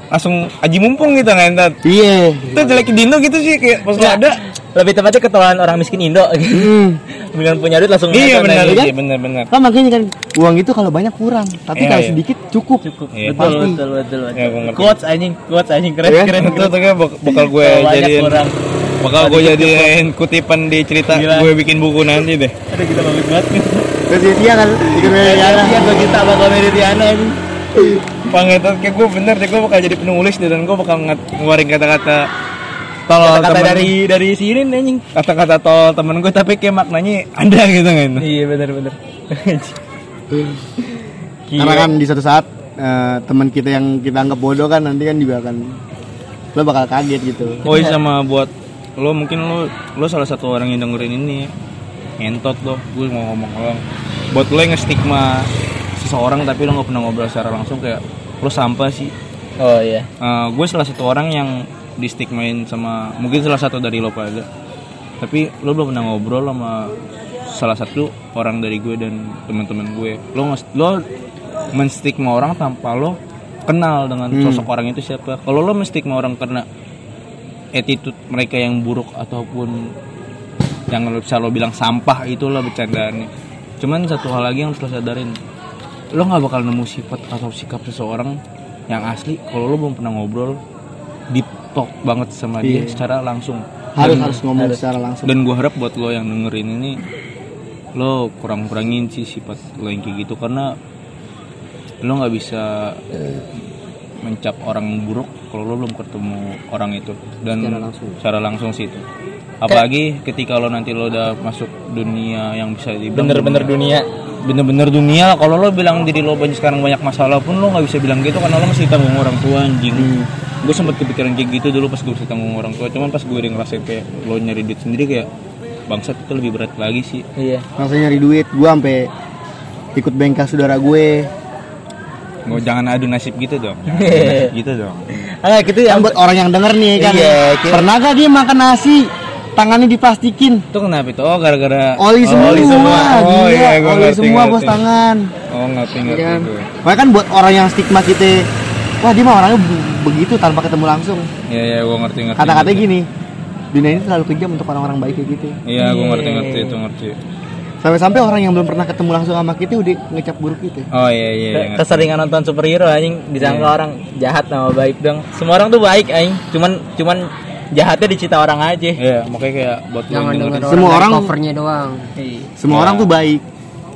[0.06, 1.82] langsung aji mumpung gitu ngentot.
[1.82, 3.58] iya Itu jelek di Indo gitu sih.
[3.58, 4.14] Kayak pas lo Ya.
[4.14, 4.30] ada,
[4.72, 6.24] Lebih tepatnya ketularan orang miskin Indo.
[6.26, 6.96] Hmm.
[7.32, 8.74] Dengan punya duit langsung iya benar, aja.
[8.74, 8.86] kan?
[8.86, 9.44] iya benar, benar.
[9.48, 10.04] kan makanya kan
[10.36, 12.10] uang itu kalau banyak kurang tapi Iya, kalau iya.
[12.10, 13.08] sedikit cukup Cukup.
[13.10, 13.32] Iya.
[13.32, 14.22] Betul, betul, betul, betul.
[14.34, 14.76] Ya, gua ngerti.
[14.76, 16.24] Quotes anjing, quotes anjing keren, Iya.
[16.26, 16.80] keren, Itu tuh
[17.22, 18.48] bakal gue jadiin kurang.
[19.02, 21.40] bakal gue jadiin kutipan di cerita Gila.
[21.40, 22.52] gue bikin buku nanti deh.
[22.52, 23.62] Aduh kita bagus banget nih.
[24.04, 27.28] terus dia kan ikut Meridiana Iya, gue kita bakal Meridiana ini.
[28.28, 31.68] Pangetan kayak gue bener deh gue bakal jadi penulis deh dan gue bakal ngat- ngeluarin
[31.70, 32.18] kata-kata
[33.12, 34.98] tolol Kata temen- dari dari sini nih, anjing.
[35.12, 38.12] kata-kata tol temen gue tapi kayak maknanya ada gitu kan.
[38.18, 38.94] Iya benar benar.
[41.52, 45.20] karena kan di suatu saat eh, teman kita yang kita anggap bodoh kan nanti kan
[45.20, 45.56] juga akan
[46.52, 48.48] lo bakal kaget gitu Oh iya sama buat
[48.96, 51.38] lo mungkin lo lo salah satu orang yang dengerin ini
[52.18, 53.74] ngentot lo gue mau ngomong lo
[54.32, 55.44] buat lo yang nge-stigma
[56.02, 58.00] seseorang tapi lo nggak pernah ngobrol secara langsung kayak
[58.40, 59.12] lo sampah sih
[59.54, 60.08] Oh iya.
[60.08, 61.50] Eh, gue salah satu orang yang
[62.02, 64.42] di stigmain sama mungkin salah satu dari lo pada
[65.22, 66.90] tapi lo belum pernah ngobrol sama
[67.54, 70.18] salah satu orang dari gue dan teman-teman gue.
[70.34, 70.90] Lo lo
[71.78, 73.14] menstigma orang tanpa lo
[73.70, 75.38] kenal dengan sosok orang itu siapa.
[75.46, 76.66] Kalau lo menstigma orang karena
[77.70, 79.94] attitude mereka yang buruk ataupun
[80.90, 83.28] yang lo bisa lo bilang sampah itulah bercandaannya.
[83.78, 85.30] Cuman satu hal lagi yang harus lo sadarin.
[86.18, 88.42] Lo nggak bakal nemu sifat atau sikap seseorang
[88.90, 90.58] yang asli kalau lo belum pernah ngobrol
[91.32, 93.64] deep talk banget sama dia secara langsung.
[93.92, 95.26] Harus dan, harus ngomong secara langsung.
[95.28, 96.92] Dan gue harap buat lo yang dengerin ini
[97.92, 100.40] lo kurang-kurangin sih sifat lo yang kayak gitu.
[100.40, 100.72] Karena
[102.02, 102.94] lo nggak bisa
[104.22, 106.40] mencap orang buruk kalau lo belum ketemu
[106.72, 107.12] orang itu.
[107.42, 108.08] Dan Secara langsung.
[108.20, 109.00] secara langsung sih itu.
[109.62, 114.00] Apalagi ketika lo nanti lo udah masuk dunia yang bisa dibilang Bener-bener dunia.
[114.42, 118.02] bener-bener dunia kalau lo bilang diri lo banyak sekarang banyak masalah pun lo nggak bisa
[118.02, 119.94] bilang gitu karena lo masih tanggung orang tua anjing
[120.62, 122.88] gue sempet kepikiran kayak gitu dulu pas gue masih tanggung orang tua.
[122.88, 125.28] Cuman pas gue udah ngerasain kayak lo nyari duit sendiri kayak
[125.90, 127.22] bangsat itu lebih berat lagi sih.
[127.34, 127.60] Iya.
[127.76, 128.46] langsung nyari duit.
[128.54, 129.10] Gua sampai
[129.94, 131.26] ikut bengkel saudara gue.
[132.42, 133.78] Mau jangan adu nasib gitu dong.
[134.58, 134.98] Gitu dong.
[135.46, 137.14] Ah, gitu yang yang buat orang yang denger nih kan?
[137.14, 138.96] Iya, kayak- pernah gak dia makan nasi
[139.52, 141.22] tangannya diplastikin itu kenapa itu?
[141.22, 142.98] Oh gara-gara oli semua, oli semua.
[143.22, 144.54] Oh, gila, iya, gua oli ngerti, semua ngerti.
[144.54, 145.16] bos tangan.
[145.52, 146.40] Oh ngerti ngerti Iya kan?
[146.42, 148.30] gue Makanya kan buat orang yang stigma kita
[149.02, 152.78] wah dia mah orangnya be- begitu tanpa ketemu langsung iya iya gue ngerti ngerti kata-katanya
[152.78, 153.00] gini
[153.72, 157.08] dunia ini terlalu kejam untuk orang-orang baik kayak gitu iya gue ngerti ngerti itu ngerti
[157.78, 161.30] sampai-sampai orang yang belum pernah ketemu langsung sama kita udah ngecap buruk gitu oh iya
[161.32, 165.26] iya, iya keseringan nonton superhero anjing disangka orang jahat sama baik dong.
[165.34, 166.38] Semua orang tuh baik anjing.
[166.52, 167.18] Cuman cuman
[167.74, 168.86] jahatnya dicita orang aja.
[168.86, 171.90] iya makanya kayak buat Jangan yang denger dengerin orang, Semua orang- covernya doang.
[172.14, 172.40] Iya.
[172.54, 173.42] semua orang tuh baik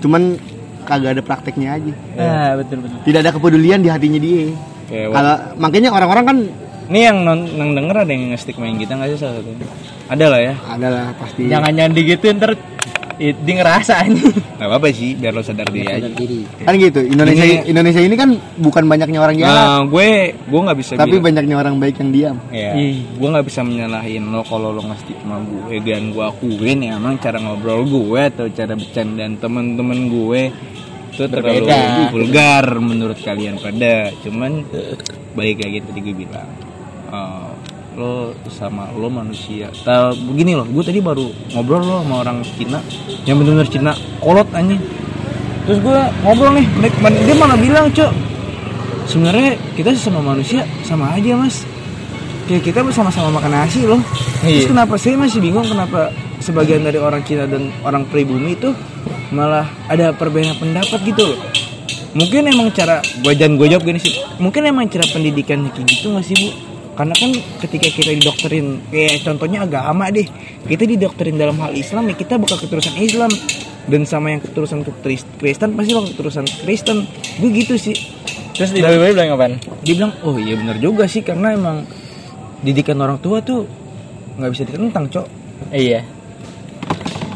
[0.01, 0.21] cuman
[0.81, 2.97] kagak ada prakteknya aja Ah, betul betul.
[3.03, 4.49] tidak ada kepedulian di hatinya dia
[4.85, 6.37] kayak kalau makanya orang-orang kan
[6.85, 9.65] Ini yang non yang denger ada yang nge-stigmain kita nggak sih salah satunya?
[10.05, 10.53] Ada lah ya.
[10.69, 12.51] adalah pasti Jangan jangan digituin ntar
[13.17, 14.21] i- dia ngerasa ini.
[14.55, 16.05] Gak apa-apa sih, biar lo sadar diri aja.
[16.05, 20.07] sadar diri kan gitu Indonesia Ini- Indonesia ini kan bukan banyaknya orang jahat Nah, gue
[20.37, 23.01] gue nggak bisa tapi bilang- banyaknya orang baik yang diam Ya, Ih.
[23.09, 27.41] gue nggak bisa menyalahin lo kalau lo nge-stigma gue dan gue akuin ya emang cara
[27.41, 30.41] ngobrol gue atau cara bercandaan temen-temen gue
[31.15, 32.11] itu terlalu Berbeda.
[32.11, 34.67] vulgar menurut kalian pada cuman
[35.31, 36.49] baik gitu tadi gue bilang
[37.09, 37.49] eh,
[37.95, 39.71] lo sama lo manusia.
[39.71, 42.83] Tahu begini loh gue tadi baru ngobrol lo sama orang Cina
[43.23, 44.83] yang bener-bener Cina kolot anjing.
[45.63, 46.67] Terus gue ngobrol nih
[47.23, 48.11] dia malah bilang cok
[49.07, 51.63] sebenarnya kita sesama manusia sama aja mas.
[52.45, 53.97] Kayak kita sama-sama makan nasi loh.
[54.43, 54.75] Terus Iya.
[54.75, 58.69] kenapa saya masih bingung kenapa sebagian dari orang Cina dan orang pribumi itu
[59.29, 61.39] malah ada perbedaan pendapat gitu loh.
[62.15, 64.15] Mungkin emang cara gue jangan gue jawab gini sih.
[64.39, 66.49] Mungkin emang cara pendidikannya kayak gitu nggak sih bu?
[66.95, 70.23] Karena kan ketika kita didokterin kayak contohnya agama deh.
[70.63, 73.31] Kita didokterin dalam hal Islam ya kita bakal keterusan Islam.
[73.85, 76.97] Dan sama yang keterusan Kris- Kristen pasti bakal keterusan Kristen.
[77.37, 77.93] Gue gitu sih.
[78.55, 79.53] Terus di BBB bilang apaan?
[79.83, 81.83] dia bilang oh iya benar juga sih karena emang
[82.63, 83.67] didikan orang tua tuh
[84.39, 85.27] nggak bisa ditentang cok.
[85.75, 86.14] Iya.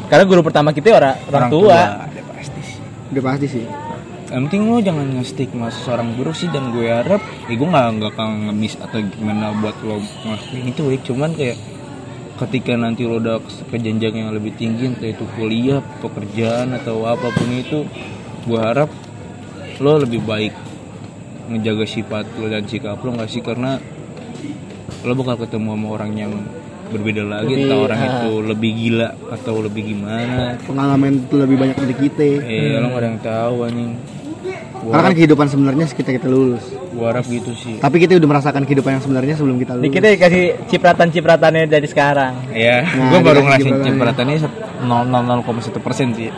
[0.10, 1.80] Karena guru pertama kita orang orang, tua.
[2.10, 2.82] ada pasti sih
[3.14, 3.66] udah pasti sih
[4.30, 7.18] yang penting lo jangan nge-stigma seseorang buruk sih dan gue harap
[7.50, 11.02] ya gue nggak nggak akan ngemis atau gimana buat lo ngelakuin itu Wik.
[11.10, 11.58] cuman kayak
[12.38, 17.34] ketika nanti lo udah ke jenjang yang lebih tinggi entah itu kuliah pekerjaan atau apa
[17.34, 17.90] pun itu
[18.46, 18.94] gue harap
[19.82, 20.54] lo lebih baik
[21.50, 23.82] ngejaga sifat lo dan sikap lo nggak sih karena
[25.02, 26.34] lo bakal ketemu sama orang yang
[26.90, 28.08] berbeda lagi Lebih, entah orang ah.
[28.10, 32.98] itu lebih gila atau lebih gimana pengalaman itu lebih banyak dari kita eh lo nggak
[32.98, 33.92] ada yang tahu anjing
[34.80, 37.78] Gua karena kan kehidupan sebenarnya kita kita lulus Gua harap gitu sih.
[37.78, 42.34] tapi kita udah merasakan kehidupan yang sebenarnya sebelum kita lulus kita dikasih cipratan-cipratannya dari sekarang.
[42.50, 44.38] Ya, Nah, gue baru ngerasain cipratan cipratannya
[44.88, 46.32] 0,1 persen sih.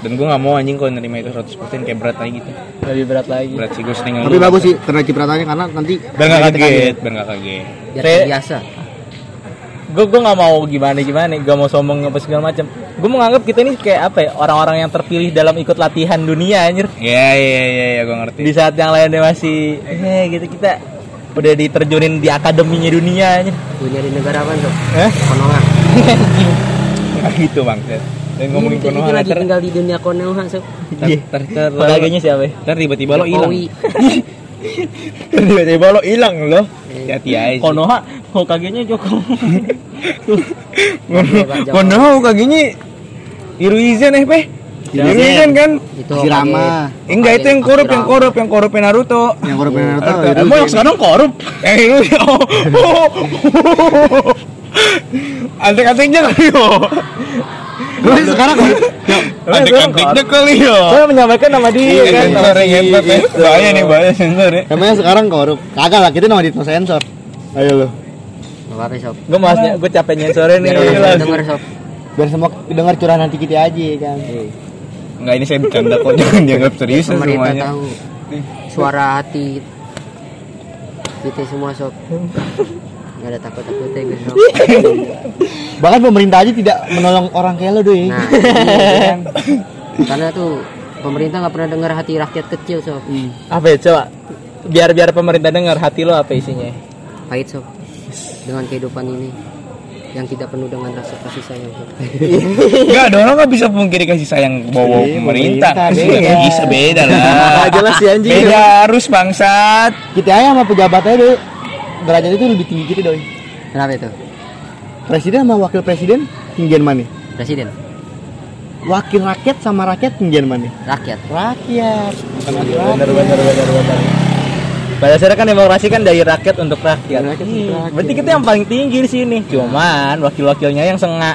[0.00, 2.50] Dan gue nggak mau anjing kalau nerima itu 100 persen kayak berat aja gitu.
[2.82, 3.52] Lebih berat lagi.
[3.52, 7.12] Berat sih gue sering tapi bagus sih karena cipratannya karena nanti Biar nggak kaget, biar
[7.12, 7.64] nggak kaget.
[7.94, 8.56] biar biasa
[9.94, 12.66] Gue gue nggak mau gimana gimana, gak mau sombong apa segala macam.
[12.66, 16.90] Gue menganggap kita ini kayak apa ya orang-orang yang terpilih dalam ikut latihan dunia anjir.
[16.98, 18.40] Iya iya iya ya, gue ngerti.
[18.42, 20.82] Di saat yang lainnya masih eh gitu kita
[21.34, 23.54] udah diterjunin di akademinya dunia anjir.
[23.74, 25.10] punya di negara apa tuh Hah?
[25.10, 25.60] Konoha
[27.18, 27.78] Nah, gitu bang.
[28.34, 30.62] Dan ngomongin Ini konoha lagi tinggal di dunia Konoha sob
[31.02, 31.18] Iya.
[31.26, 32.42] ntar, ntar, Pegawainya siapa?
[32.46, 32.50] ya?
[32.62, 33.50] ntar tiba-tiba lo hilang.
[35.30, 36.62] Tiba-tiba lo hilang lo.
[36.64, 37.52] Hati-hati aja.
[37.52, 37.60] sih.
[37.60, 37.98] Konoha,
[38.32, 39.20] Hokage-nya Joko.
[41.06, 42.60] Konoha, konoha kaginya
[43.60, 44.44] Hiruizen eh peh.
[44.94, 45.70] Hiruizen kan?
[45.98, 49.34] itu si Rama Eh, Enggak itu yang korup, yang korup, yang korupnya Naruto.
[49.42, 51.30] yang korup Naruto Emang yang sekarang korup?
[51.66, 52.18] Yang itu
[52.78, 53.08] oh.
[55.58, 56.66] Antek-anteknya kali yo.
[58.04, 58.56] Terus sekarang
[59.44, 60.76] Antek-anteknya kali yo.
[60.88, 62.24] Saya menyampaikan nama dia Iya, kan.
[62.26, 63.18] sensor yang hebat ya.
[63.34, 64.62] Bahaya nih, bahaya sensor ya.
[64.66, 67.02] Emangnya sekarang korup kagak lah kita nama di sensor
[67.54, 67.88] ayo lo
[68.64, 70.70] Gak apa-apa sob Gue masnya, gue capek nyensorin nih.
[70.70, 71.10] biar orang Gila.
[71.18, 71.60] denger sob
[72.14, 74.16] biar semua dengar curahan hati kita aja kan
[75.16, 77.64] Enggak ini saya bercanda kok, jangan dianggap serius pemerintah semuanya.
[77.64, 77.82] tahu
[78.68, 79.46] suara hati
[81.22, 81.92] kita semua sob
[83.20, 84.36] Gak ada takut-takutnya gue sob
[85.84, 89.18] bahkan pemerintah aja tidak menolong orang kayak lo doi Nah iya kan
[90.00, 90.64] Karena tuh
[90.98, 93.04] pemerintah gak pernah dengar hati rakyat kecil sob
[93.46, 94.02] Apa ya coba?
[94.64, 96.72] Biar biar pemerintah dengar hati lo apa isinya.
[97.28, 97.64] Pahit sob
[98.42, 99.28] Dengan kehidupan ini
[100.14, 104.62] yang tidak penuh dengan rasa kasih sayang Enggak, ada orang nggak bisa pungkiri kasih sayang
[104.70, 105.72] bawa Iya, pemerintah.
[105.74, 106.46] pemerintah, Nggak iya.
[106.46, 107.18] bisa beda lah.
[107.18, 108.30] Ah, jelas sih, anjing.
[108.32, 109.90] Beda harus bangsat.
[110.14, 111.34] kita aja sama pejabatnya doi
[112.06, 113.18] derajat itu lebih tinggi kita doi
[113.68, 114.08] Kenapa itu?
[115.08, 117.68] Presiden sama wakil presiden tinggian mana Presiden
[118.84, 122.14] wakil rakyat sama rakyat tinggian mana Rakyat rakyat
[122.44, 124.24] Bener bener bener bener.
[124.94, 127.20] Pada dasarnya kan demokrasi kan dari rakyat untuk rakyat.
[127.20, 127.92] Dari rakyat untuk Hmm, rakyat.
[127.98, 129.36] Berarti kita yang paling tinggi di sini.
[129.50, 131.34] Cuman wakil-wakilnya yang sengak.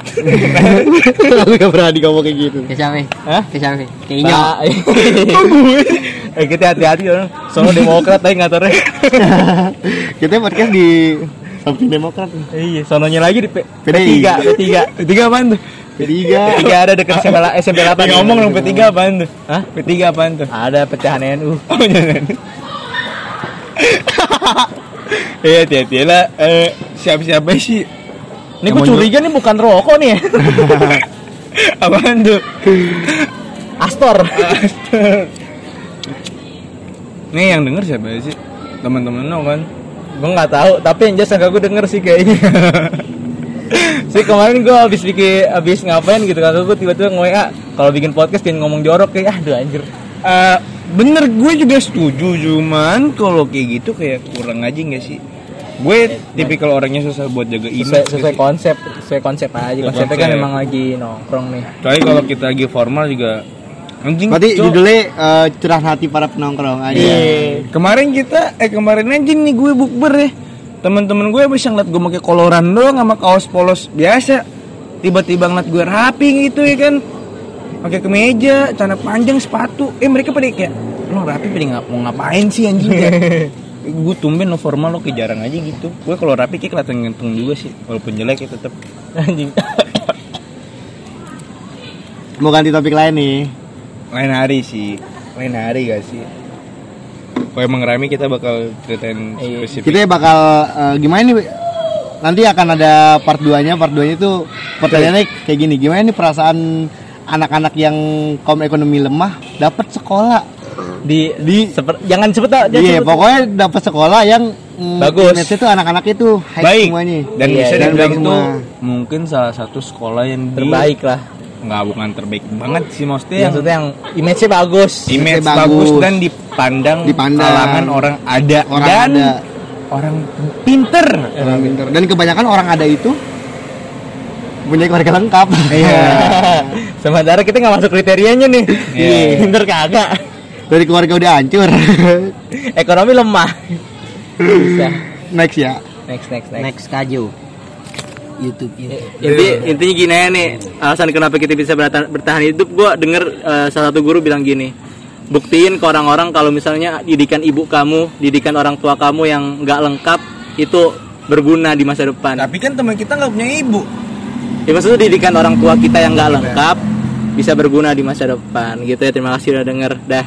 [1.44, 3.04] aku gak pernah ngomong kayak gitu Ke siapa?
[3.28, 3.42] Hah?
[3.52, 3.84] Ke siapa?
[4.08, 4.40] Ke Inyo
[6.40, 7.28] eh kita hati-hati dong.
[7.52, 8.72] Soalnya demokrat tadi ngaturnya.
[10.22, 11.18] kita podcast di
[11.60, 12.28] samping demokrat.
[12.50, 14.20] Iya, sononya lagi di P- PDI.
[14.20, 14.64] P3, P3.
[14.96, 15.60] P3 apaan tuh?
[15.96, 16.12] P3
[16.56, 18.00] P3 ada dekat SMP, SMP 8.
[18.00, 19.28] Yang ngomong dong P3 apaan tuh?
[19.44, 19.62] Hah?
[19.70, 20.46] P3 apaan tuh?
[20.48, 21.60] Ada pecahan NU.
[21.70, 22.22] Oh jangan.
[25.40, 26.28] Eh hati-hati lah.
[26.36, 27.82] Eh, siapa-siapa sih?
[28.60, 30.08] Ini gue curiga nih bukan rokok nih.
[30.12, 30.18] ya.
[31.84, 32.40] Apaan tuh?
[33.80, 34.20] Astor.
[37.30, 38.36] Nih yang denger siapa sih?
[38.80, 39.60] Teman-teman lo kan?
[40.20, 42.36] Gue nggak tahu tapi yang jelas kakak gue denger sih kayaknya
[44.12, 47.44] sih kemarin gue habis bikin habis ngapain gitu kakak gue tiba-tiba nge WA
[47.74, 49.82] kalau bikin podcast jangan ngomong jorok kayak aduh anjir
[50.20, 50.58] Eh,
[50.92, 55.16] bener gue juga setuju cuman kalau kayak gitu kayak kurang aja nggak sih
[55.80, 55.98] gue
[56.36, 58.36] tipikal orangnya susah buat jaga sesuai, image sesuai sih.
[58.36, 60.36] konsep sesuai konsep aja konsepnya kan konsep.
[60.36, 63.40] emang lagi nongkrong nih Tapi kalau kita lagi formal juga
[64.00, 64.64] anjing Berarti Cok.
[64.64, 66.96] judulnya eh, curahan hati para penongkrong aja.
[66.96, 67.68] Iya.
[67.68, 70.30] kemarin kita eh kemarin aja nih gue bukber ya
[70.80, 74.48] teman-teman gue bisa ngeliat gue pakai koloran doang sama kaos polos biasa
[75.00, 76.94] tiba-tiba ngeliat gue rapi gitu ya kan
[77.80, 80.72] pakai kemeja celana panjang sepatu eh mereka pada kayak
[81.08, 83.10] lo rapi pada ngap mau ngapain sih anjing ya
[84.04, 87.32] gue tumben lo formal lo kayak jarang aja gitu gue kalau rapi kayak kelihatan ganteng
[87.32, 88.72] juga sih walaupun jelek ya tetap
[89.12, 89.52] anjing
[92.40, 93.38] Mau ganti topik lain nih.
[94.10, 94.98] Lain hari sih
[95.34, 96.22] lain hari gak sih
[97.50, 99.58] kalau emang rame kita bakal ceritain Iya.
[99.60, 100.38] spesifik Kita bakal
[100.68, 101.34] eh, gimana nih?
[102.20, 103.74] Nanti akan ada part 2-nya.
[103.74, 104.44] Part 2-nya itu
[104.76, 105.74] pertanyaannya kayak gini.
[105.74, 106.86] Gimana nih perasaan
[107.24, 107.96] anak-anak yang
[108.40, 110.42] kaum ekonomi lemah dapat sekolah?
[111.00, 113.08] di di seper- jangan sebut jangan Iya, sebut.
[113.08, 115.48] pokoknya dapat sekolah yang mm, Bagus.
[115.48, 117.18] tuh anak-anak itu high baik semuanya.
[117.34, 118.34] dan Iya, bisa dan baik itu
[118.80, 121.20] mungkin salah satu sekolah yang di- terbaik lah
[121.60, 125.58] nggak bukan terbaik banget sih maksudnya yang maksudnya yang image-nya bagus image bagus.
[125.60, 125.88] bagus.
[125.98, 127.44] dan dipandang, Dipandang.
[127.46, 129.28] kalangan orang ada Orang dan ada.
[129.90, 130.14] orang
[130.62, 131.06] pinter
[131.36, 131.84] Orang pintar.
[131.90, 133.10] Dan kebanyakan orang ada itu
[134.62, 135.46] punya keluarga lengkap.
[135.68, 135.98] Iya.
[137.02, 139.20] sementara kita nggak masuk kriterianya nih Iya.
[139.40, 140.08] pinter kagak
[140.66, 141.66] Dari keluarga udah hancur.
[142.72, 143.50] ekonomi lemah
[144.38, 144.88] bisa
[145.36, 145.82] Next ya.
[146.06, 147.49] next next next Next Kaju.
[148.40, 149.20] YouTube YouTube.
[149.20, 150.48] Inti, intinya gini aja nih
[150.80, 154.72] alasan kenapa kita bisa bertahan, bertahan hidup gue denger eh, salah satu guru bilang gini
[155.30, 160.20] buktiin ke orang-orang kalau misalnya didikan ibu kamu didikan orang tua kamu yang nggak lengkap
[160.58, 160.90] itu
[161.30, 162.34] berguna di masa depan.
[162.42, 163.80] Tapi kan teman kita nggak punya ibu.
[164.66, 166.76] Ya maksudnya didikan orang tua kita yang nggak lengkap
[167.38, 169.10] bisa berguna di masa depan gitu ya.
[169.14, 169.92] Terima kasih udah denger.
[170.10, 170.26] Dah